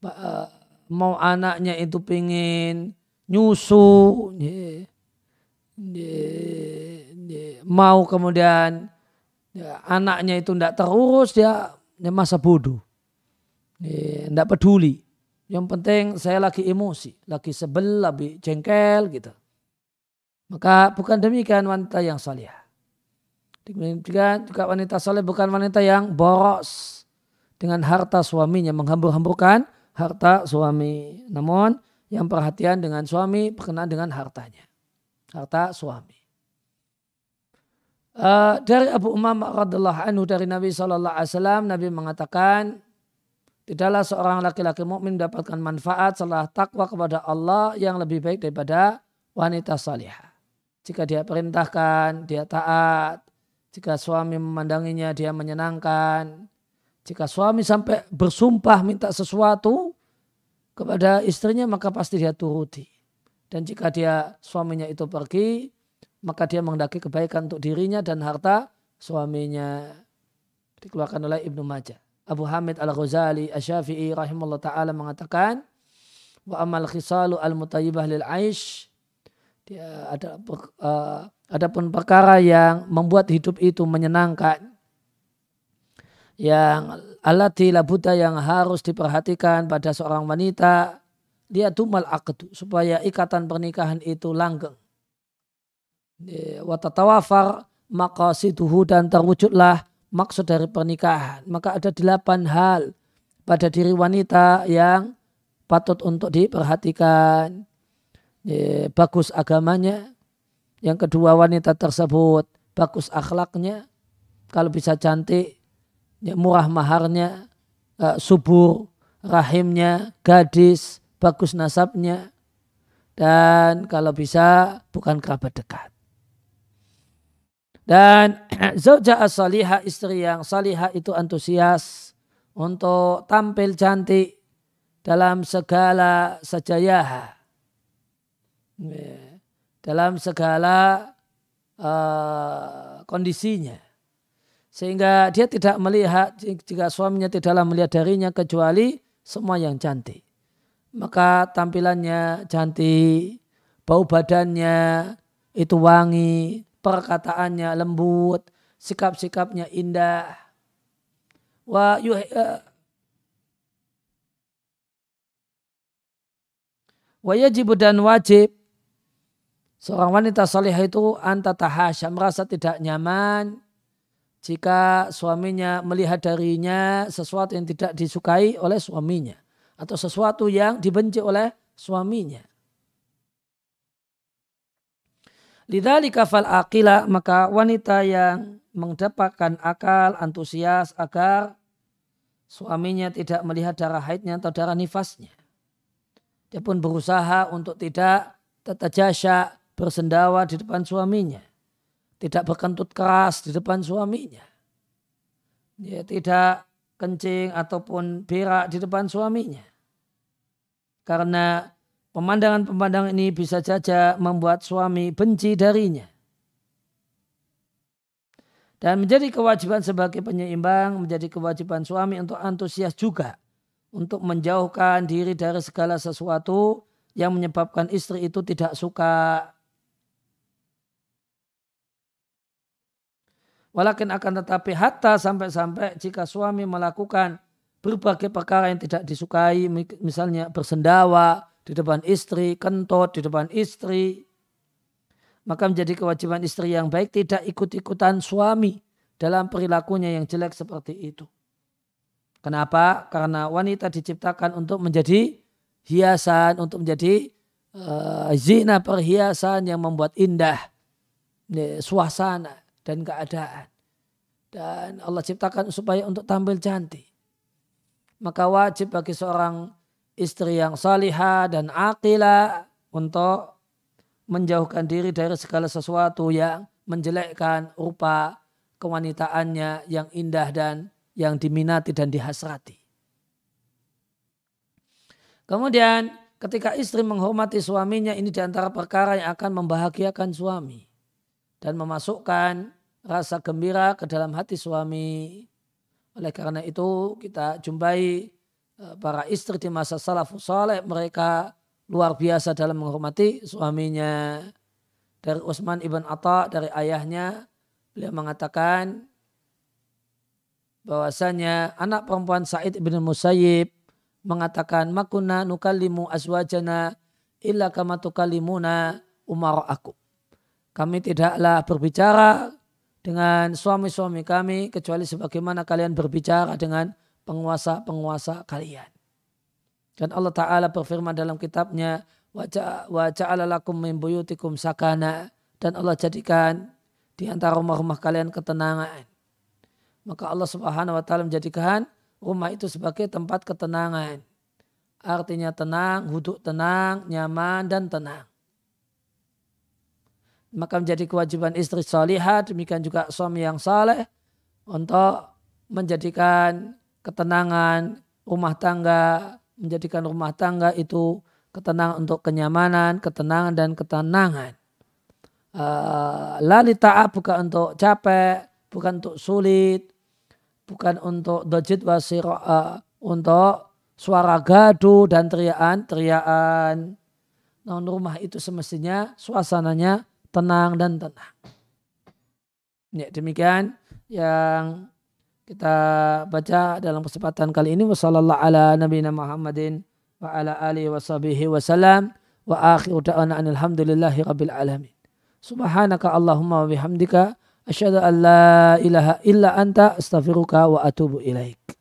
eh, 0.03 0.47
mau 0.91 1.15
anaknya 1.19 1.79
itu 1.79 2.03
pingin 2.03 2.91
nyusu, 3.31 4.35
mau 7.67 7.99
kemudian 8.07 8.91
ya, 9.55 9.83
anaknya 9.87 10.35
itu 10.39 10.51
tidak 10.55 10.75
terurus, 10.79 11.31
dia, 11.35 11.75
masa 12.11 12.39
bodoh. 12.39 12.83
Tidak 13.83 14.47
peduli. 14.47 15.03
Yang 15.47 15.67
penting 15.71 16.05
saya 16.19 16.43
lagi 16.43 16.67
emosi, 16.67 17.31
lagi 17.31 17.55
sebel, 17.55 18.03
lagi 18.03 18.43
jengkel 18.43 19.15
gitu. 19.15 19.31
Maka 20.51 20.95
bukan 20.95 21.19
demikian 21.19 21.67
wanita 21.67 22.03
yang 22.03 22.19
salih. 22.19 22.51
Demikian 23.67 24.47
juga 24.47 24.71
wanita 24.71 25.03
salih 25.03 25.27
bukan 25.27 25.51
wanita 25.51 25.83
yang 25.83 26.15
boros 26.15 26.96
dengan 27.57 27.81
harta 27.85 28.21
suaminya, 28.21 28.73
menghambur-hamburkan 28.73 29.65
harta 29.97 30.45
suami. 30.45 31.25
Namun 31.33 31.77
yang 32.13 32.29
perhatian 32.29 32.81
dengan 32.81 33.03
suami 33.09 33.51
berkenaan 33.53 33.89
dengan 33.89 34.13
hartanya. 34.13 34.65
Harta 35.33 35.73
suami. 35.73 36.17
Uh, 38.17 38.57
dari 38.65 38.89
Abu 38.89 39.13
Umamah 39.13 39.69
radhiallahu 39.69 40.01
anhu 40.09 40.25
dari 40.25 40.49
Nabi 40.49 40.73
saw 40.73 40.89
Nabi 41.61 41.93
mengatakan 41.93 42.81
Tidaklah 43.67 44.07
seorang 44.07 44.39
laki-laki 44.47 44.87
mukmin 44.87 45.19
mendapatkan 45.19 45.59
manfaat 45.59 46.23
setelah 46.23 46.47
takwa 46.47 46.87
kepada 46.87 47.19
Allah 47.27 47.75
yang 47.75 47.99
lebih 47.99 48.23
baik 48.23 48.39
daripada 48.39 49.03
wanita 49.35 49.75
salihah. 49.75 50.31
Jika 50.87 51.03
dia 51.03 51.27
perintahkan, 51.27 52.31
dia 52.31 52.47
taat. 52.47 53.27
Jika 53.75 53.99
suami 53.99 54.39
memandanginya, 54.39 55.11
dia 55.11 55.35
menyenangkan. 55.35 56.47
Jika 57.07 57.31
suami 57.31 57.63
sampai 57.63 58.03
bersumpah 58.11 58.83
minta 58.83 59.15
sesuatu 59.15 59.95
kepada 60.75 61.23
istrinya, 61.23 61.63
maka 61.71 61.95
pasti 61.95 62.19
dia 62.19 62.35
turuti. 62.35 62.83
Dan 63.47 63.63
jika 63.63 63.95
dia 63.95 64.35
suaminya 64.43 64.91
itu 64.91 65.07
pergi, 65.07 65.71
maka 66.27 66.51
dia 66.51 66.59
mengendaki 66.67 66.99
kebaikan 66.99 67.47
untuk 67.47 67.63
dirinya 67.63 68.03
dan 68.03 68.27
harta 68.27 68.75
suaminya. 68.99 69.95
Dikeluarkan 70.83 71.31
oleh 71.31 71.47
Ibnu 71.47 71.63
Majah. 71.63 72.03
Abu 72.27 72.43
Hamid 72.43 72.83
Al-Ghazali 72.83 73.55
Asy-Syafi'i 73.55 74.11
rahimahullah 74.11 74.59
taala 74.59 74.91
mengatakan 74.91 75.63
wa 76.43 76.59
amal 76.59 76.91
khisalu 76.91 77.39
al-mutayyibah 77.39 78.07
lil 78.07 78.25
aish 78.27 78.91
dia 79.67 80.11
ada 80.11 80.39
uh, 80.39 81.27
adapun 81.51 81.91
perkara 81.91 82.39
yang 82.39 82.87
membuat 82.87 83.31
hidup 83.31 83.59
itu 83.59 83.83
menyenangkan 83.83 84.76
yang 86.37 87.01
alati 87.25 87.73
labuta 87.73 88.13
yang 88.13 88.37
harus 88.37 88.85
diperhatikan 88.85 89.69
pada 89.69 89.97
seorang 89.97 90.29
wanita 90.29 91.01
dia 91.49 91.73
tumal 91.73 92.05
aqdu 92.05 92.53
supaya 92.53 93.01
ikatan 93.01 93.49
pernikahan 93.49 94.03
itu 94.05 94.37
langgeng 94.37 94.77
wa 96.65 96.77
tatawafar 96.81 97.69
maqasiduhu 97.93 98.89
dan 98.89 99.07
terwujudlah 99.13 99.85
maksud 100.11 100.49
dari 100.49 100.67
pernikahan. 100.67 101.45
Maka 101.45 101.77
ada 101.77 101.93
delapan 101.93 102.49
hal 102.49 102.97
pada 103.45 103.69
diri 103.69 103.93
wanita 103.93 104.65
yang 104.67 105.15
patut 105.69 106.01
untuk 106.03 106.33
diperhatikan. 106.33 107.69
Bagus 108.97 109.29
agamanya. 109.35 110.15
Yang 110.81 111.09
kedua 111.09 111.37
wanita 111.37 111.77
tersebut 111.77 112.49
bagus 112.77 113.13
akhlaknya. 113.13 113.89
Kalau 114.51 114.71
bisa 114.71 114.95
cantik, 114.95 115.59
ya, 116.21 116.35
murah 116.37 116.69
maharnya, 116.69 117.49
uh, 118.01 118.17
subur, 118.17 118.89
rahimnya, 119.25 120.15
gadis, 120.23 121.01
bagus 121.19 121.53
nasabnya. 121.57 122.31
Dan 123.17 123.89
kalau 123.89 124.13
bisa 124.13 124.81
bukan 124.93 125.17
kerabat 125.19 125.57
dekat. 125.57 125.89
Dan 127.87 128.35
zauja 128.83 129.23
as-salihah 129.23 129.81
istri 129.87 130.27
yang 130.27 130.43
salihah 130.43 130.91
itu 130.93 131.15
antusias 131.15 132.13
untuk 132.53 133.25
tampil 133.31 133.79
cantik 133.79 134.43
dalam 135.07 135.47
segala 135.47 136.43
sejaya. 136.43 137.31
Dalam 139.81 140.19
segala 140.19 141.09
uh, 141.79 143.07
kondisinya. 143.07 143.86
Sehingga 144.71 145.33
dia 145.33 145.49
tidak 145.49 145.81
melihat, 145.81 146.37
jika 146.41 146.93
suaminya 146.93 147.33
tidaklah 147.33 147.65
melihat 147.65 147.97
darinya 147.97 148.29
kecuali 148.29 149.01
semua 149.25 149.57
yang 149.57 149.81
cantik. 149.81 150.23
Maka 150.97 151.49
tampilannya 151.53 152.49
cantik, 152.49 153.41
bau 153.89 154.05
badannya 154.05 155.13
itu 155.57 155.77
wangi, 155.81 156.65
perkataannya 156.85 157.73
lembut, 157.77 158.47
sikap-sikapnya 158.77 159.69
indah. 159.73 160.37
Wa 161.67 161.99
yuh, 161.99 162.21
uh, 162.21 162.61
wa 167.27 167.35
yajibu 167.35 167.75
dan 167.75 167.99
wajib 167.99 168.55
seorang 169.83 170.15
wanita 170.15 170.47
salihah 170.47 170.87
itu 170.87 171.19
anta 171.19 171.59
tahasya 171.59 172.07
merasa 172.15 172.47
tidak 172.47 172.79
nyaman 172.79 173.59
jika 174.47 175.11
suaminya 175.11 175.83
melihat 175.83 176.23
darinya 176.23 177.11
sesuatu 177.11 177.59
yang 177.59 177.67
tidak 177.67 177.99
disukai 177.99 178.55
oleh 178.63 178.79
suaminya 178.79 179.35
atau 179.75 179.99
sesuatu 179.99 180.47
yang 180.47 180.79
dibenci 180.79 181.19
oleh 181.19 181.51
suaminya. 181.75 182.47
Lidzalika 185.67 186.31
fal 186.31 186.47
akila 186.47 187.11
maka 187.11 187.51
wanita 187.51 188.07
yang 188.07 188.63
mendapatkan 188.71 189.59
akal 189.59 190.15
antusias 190.23 190.95
agar 190.95 191.59
suaminya 192.47 193.11
tidak 193.11 193.43
melihat 193.43 193.75
darah 193.75 193.99
haidnya 193.99 194.39
atau 194.39 194.55
darah 194.55 194.79
nifasnya. 194.79 195.35
Dia 196.55 196.63
pun 196.63 196.79
berusaha 196.79 197.51
untuk 197.51 197.75
tidak 197.83 198.39
tetajasya 198.63 199.59
bersendawa 199.75 200.47
di 200.47 200.55
depan 200.55 200.87
suaminya. 200.87 201.43
Tidak 202.17 202.43
berkentut 202.49 202.93
keras 202.97 203.45
di 203.45 203.53
depan 203.53 203.85
suaminya. 203.85 204.43
Dia 205.77 206.01
tidak 206.03 206.65
kencing 206.97 207.53
ataupun 207.53 208.25
berak 208.25 208.73
di 208.73 208.81
depan 208.81 209.05
suaminya. 209.05 209.61
Karena 211.05 211.77
Pemandangan-pemandangan 212.17 213.13
ini 213.13 213.29
bisa 213.29 213.61
saja 213.61 214.17
membuat 214.17 214.65
suami 214.65 215.13
benci 215.13 215.53
darinya. 215.53 216.09
Dan 218.81 219.05
menjadi 219.05 219.29
kewajiban 219.29 219.85
sebagai 219.85 220.25
penyeimbang, 220.25 220.97
menjadi 220.97 221.29
kewajiban 221.29 221.85
suami 221.85 222.17
untuk 222.17 222.41
antusias 222.41 222.97
juga. 222.97 223.37
Untuk 223.93 224.25
menjauhkan 224.25 225.05
diri 225.05 225.37
dari 225.37 225.61
segala 225.61 226.01
sesuatu 226.01 226.89
yang 227.13 227.37
menyebabkan 227.37 227.93
istri 227.93 228.25
itu 228.25 228.41
tidak 228.41 228.73
suka. 228.73 229.53
Walakin 233.77 234.09
akan 234.09 234.41
tetapi 234.41 234.73
hatta 234.73 235.21
sampai-sampai 235.21 236.01
jika 236.01 236.25
suami 236.25 236.65
melakukan 236.65 237.37
berbagai 237.85 238.33
perkara 238.33 238.73
yang 238.73 238.81
tidak 238.81 239.05
disukai, 239.05 239.69
misalnya 240.01 240.49
bersendawa, 240.49 241.45
di 241.61 241.77
depan 241.77 242.01
istri, 242.09 242.57
kentut 242.57 243.21
di 243.21 243.21
depan 243.21 243.53
istri. 243.53 244.25
Maka 245.45 245.69
menjadi 245.69 245.93
kewajiban 245.93 246.41
istri 246.41 246.73
yang 246.73 246.89
baik 246.89 247.13
tidak 247.13 247.45
ikut-ikutan 247.45 248.25
suami 248.25 248.81
dalam 249.21 249.53
perilakunya 249.53 250.17
yang 250.17 250.25
jelek 250.25 250.57
seperti 250.57 250.97
itu. 250.97 251.29
Kenapa? 252.41 253.13
Karena 253.13 253.47
wanita 253.53 253.93
diciptakan 253.93 254.57
untuk 254.57 254.81
menjadi 254.81 255.37
hiasan, 255.85 256.65
untuk 256.65 256.81
menjadi 256.81 257.29
uh, 257.77 258.33
zina 258.35 258.81
perhiasan 258.81 259.69
yang 259.69 259.85
membuat 259.85 260.17
indah 260.19 260.59
ya, 261.53 261.79
suasana 261.79 262.66
dan 262.87 263.03
keadaan. 263.03 263.67
Dan 264.47 265.03
Allah 265.03 265.27
ciptakan 265.27 265.75
supaya 265.75 266.07
untuk 266.07 266.23
tampil 266.23 266.63
cantik. 266.63 267.11
Maka 268.23 268.47
wajib 268.47 268.95
bagi 268.95 269.13
seorang 269.13 269.75
istri 270.15 270.63
yang 270.63 270.79
salihah 270.79 271.51
dan 271.51 271.69
akila 271.69 272.65
untuk 272.95 273.59
menjauhkan 274.31 274.87
diri 274.87 275.11
dari 275.11 275.35
segala 275.37 275.67
sesuatu 275.67 276.31
yang 276.31 276.65
menjelekkan 276.87 277.75
rupa 277.75 278.41
kewanitaannya 278.79 279.91
yang 279.91 280.09
indah 280.15 280.49
dan 280.55 280.77
yang 281.19 281.37
diminati 281.37 281.91
dan 281.91 282.09
dihasrati. 282.09 282.79
Kemudian 285.47 286.11
ketika 286.43 286.75
istri 286.75 287.07
menghormati 287.07 287.63
suaminya 287.63 288.13
ini 288.13 288.29
di 288.35 288.41
antara 288.43 288.69
perkara 288.69 289.17
yang 289.17 289.33
akan 289.33 289.63
membahagiakan 289.65 290.35
suami 290.35 290.85
dan 291.63 291.79
memasukkan 291.79 292.76
rasa 293.07 293.39
gembira 293.39 293.95
ke 293.95 294.05
dalam 294.05 294.35
hati 294.35 294.59
suami. 294.59 295.47
Oleh 296.19 296.33
karena 296.35 296.61
itu 296.67 297.15
kita 297.23 297.63
jumpai 297.63 298.29
eh, 298.83 298.95
para 298.99 299.23
istri 299.31 299.57
di 299.63 299.71
masa 299.71 299.97
salafus 299.97 300.51
saleh 300.51 300.83
mereka 300.83 301.55
luar 301.87 302.19
biasa 302.19 302.53
dalam 302.53 302.83
menghormati 302.83 303.47
suaminya. 303.47 304.43
Dari 305.23 305.43
Utsman 305.43 305.83
ibn 305.83 306.03
Atta 306.07 306.51
dari 306.51 306.71
ayahnya 306.71 307.47
beliau 307.95 308.15
mengatakan 308.15 309.11
bahwasanya 310.87 311.75
anak 311.75 312.07
perempuan 312.07 312.47
Said 312.47 312.79
ibn 312.79 312.95
Musayyib 313.03 313.75
mengatakan 314.23 314.91
makuna 314.95 315.43
nukallimu 315.43 316.07
aswajana 316.11 316.95
illa 317.43 317.75
kama 317.75 317.99
tukallimuna 317.99 319.03
umar 319.27 319.67
aku. 319.67 319.95
Kami 320.71 321.03
tidaklah 321.03 321.63
berbicara 321.67 322.55
dengan 323.07 323.55
suami-suami 323.55 324.27
kami 324.27 324.75
kecuali 324.75 325.07
sebagaimana 325.07 325.63
kalian 325.63 325.95
berbicara 325.95 326.59
dengan 326.59 326.91
penguasa-penguasa 327.23 328.43
kalian. 328.51 328.91
Dan 329.95 330.11
Allah 330.11 330.35
Ta'ala 330.35 330.67
berfirman 330.75 331.15
dalam 331.15 331.39
kitabnya, 331.39 332.03
wa 332.35 333.09
ja'ala 333.09 333.49
lakum 333.49 333.79
min 333.79 333.97
buyutikum 333.97 334.61
sakana 334.61 335.33
dan 335.57 335.73
Allah 335.73 335.97
jadikan 335.97 336.69
di 337.17 337.33
antara 337.33 337.57
rumah-rumah 337.57 337.97
kalian 337.97 338.29
ketenangan. 338.29 339.09
Maka 340.05 340.25
Allah 340.29 340.45
Subhanahu 340.45 341.01
wa 341.01 341.03
taala 341.03 341.25
menjadikan 341.25 341.89
rumah 342.21 342.53
itu 342.53 342.69
sebagai 342.69 343.09
tempat 343.09 343.43
ketenangan. 343.43 344.21
Artinya 345.01 345.51
tenang, 345.57 346.13
huduk 346.13 346.45
tenang, 346.45 347.09
nyaman 347.09 347.67
dan 347.73 347.89
tenang. 347.89 348.29
Maka 350.55 350.79
menjadi 350.79 351.05
kewajiban 351.11 351.57
istri 351.59 351.83
salihah, 351.83 352.47
demikian 352.47 352.85
juga 352.85 353.11
suami 353.11 353.43
yang 353.43 353.59
saleh 353.59 354.07
untuk 354.69 355.27
menjadikan 355.67 356.79
ketenangan 357.03 358.03
rumah 358.27 358.55
tangga 358.59 359.39
menjadikan 359.57 360.05
rumah 360.05 360.37
tangga 360.37 360.71
itu 360.77 361.21
ketenangan 361.51 361.97
untuk 362.05 362.21
kenyamanan, 362.21 363.01
ketenangan 363.01 363.55
dan 363.57 363.73
ketenangan. 363.73 364.53
Uh, 365.57 366.37
lali 366.45 366.77
ta'ab 366.77 367.17
bukan 367.17 367.49
untuk 367.49 367.73
capek, 367.81 368.45
bukan 368.69 369.01
untuk 369.01 369.17
sulit, 369.17 369.89
bukan 370.69 371.01
untuk 371.01 371.49
dojit 371.49 371.81
wasiro, 371.81 372.37
uh, 372.37 372.77
untuk 373.01 373.73
suara 373.97 374.37
gaduh 374.45 375.09
dan 375.09 375.33
teriakan-teriakan. 375.33 376.93
Namun 377.65 377.85
rumah 377.89 378.21
itu 378.21 378.37
semestinya 378.37 379.17
suasananya 379.17 380.05
tenang 380.37 380.77
dan 380.77 381.01
tenang. 381.01 381.35
Ya, 382.93 383.09
demikian 383.09 383.73
yang 384.13 384.93
kita 385.49 385.77
baca 386.29 386.77
dalam 386.83 387.01
kesempatan 387.01 387.57
kali 387.57 387.73
ini 387.73 387.89
wasallallahu 387.89 388.37
ala 388.37 388.77
nabiyina 388.77 389.15
Muhammadin 389.15 389.81
wa 390.21 390.33
ala 390.33 390.59
alihi 390.61 390.93
wa 390.93 391.01
sahbihi 391.01 391.49
wasallam 391.49 392.13
wa 392.45 392.77
akhiru 392.77 393.01
da'wana 393.01 393.41
alhamdulillahi 393.41 394.25
rabbil 394.25 394.53
alamin. 394.53 394.93
Subhanaka 395.45 396.11
Allahumma 396.11 396.65
wa 396.65 396.69
bihamdika 396.69 397.37
asyhadu 397.69 398.01
an 398.01 398.15
la 398.25 398.77
ilaha 398.81 399.21
illa 399.23 399.55
anta 399.55 399.95
astaghfiruka 399.95 400.67
wa 400.67 400.83
atubu 400.83 401.21
ilaik. 401.21 401.76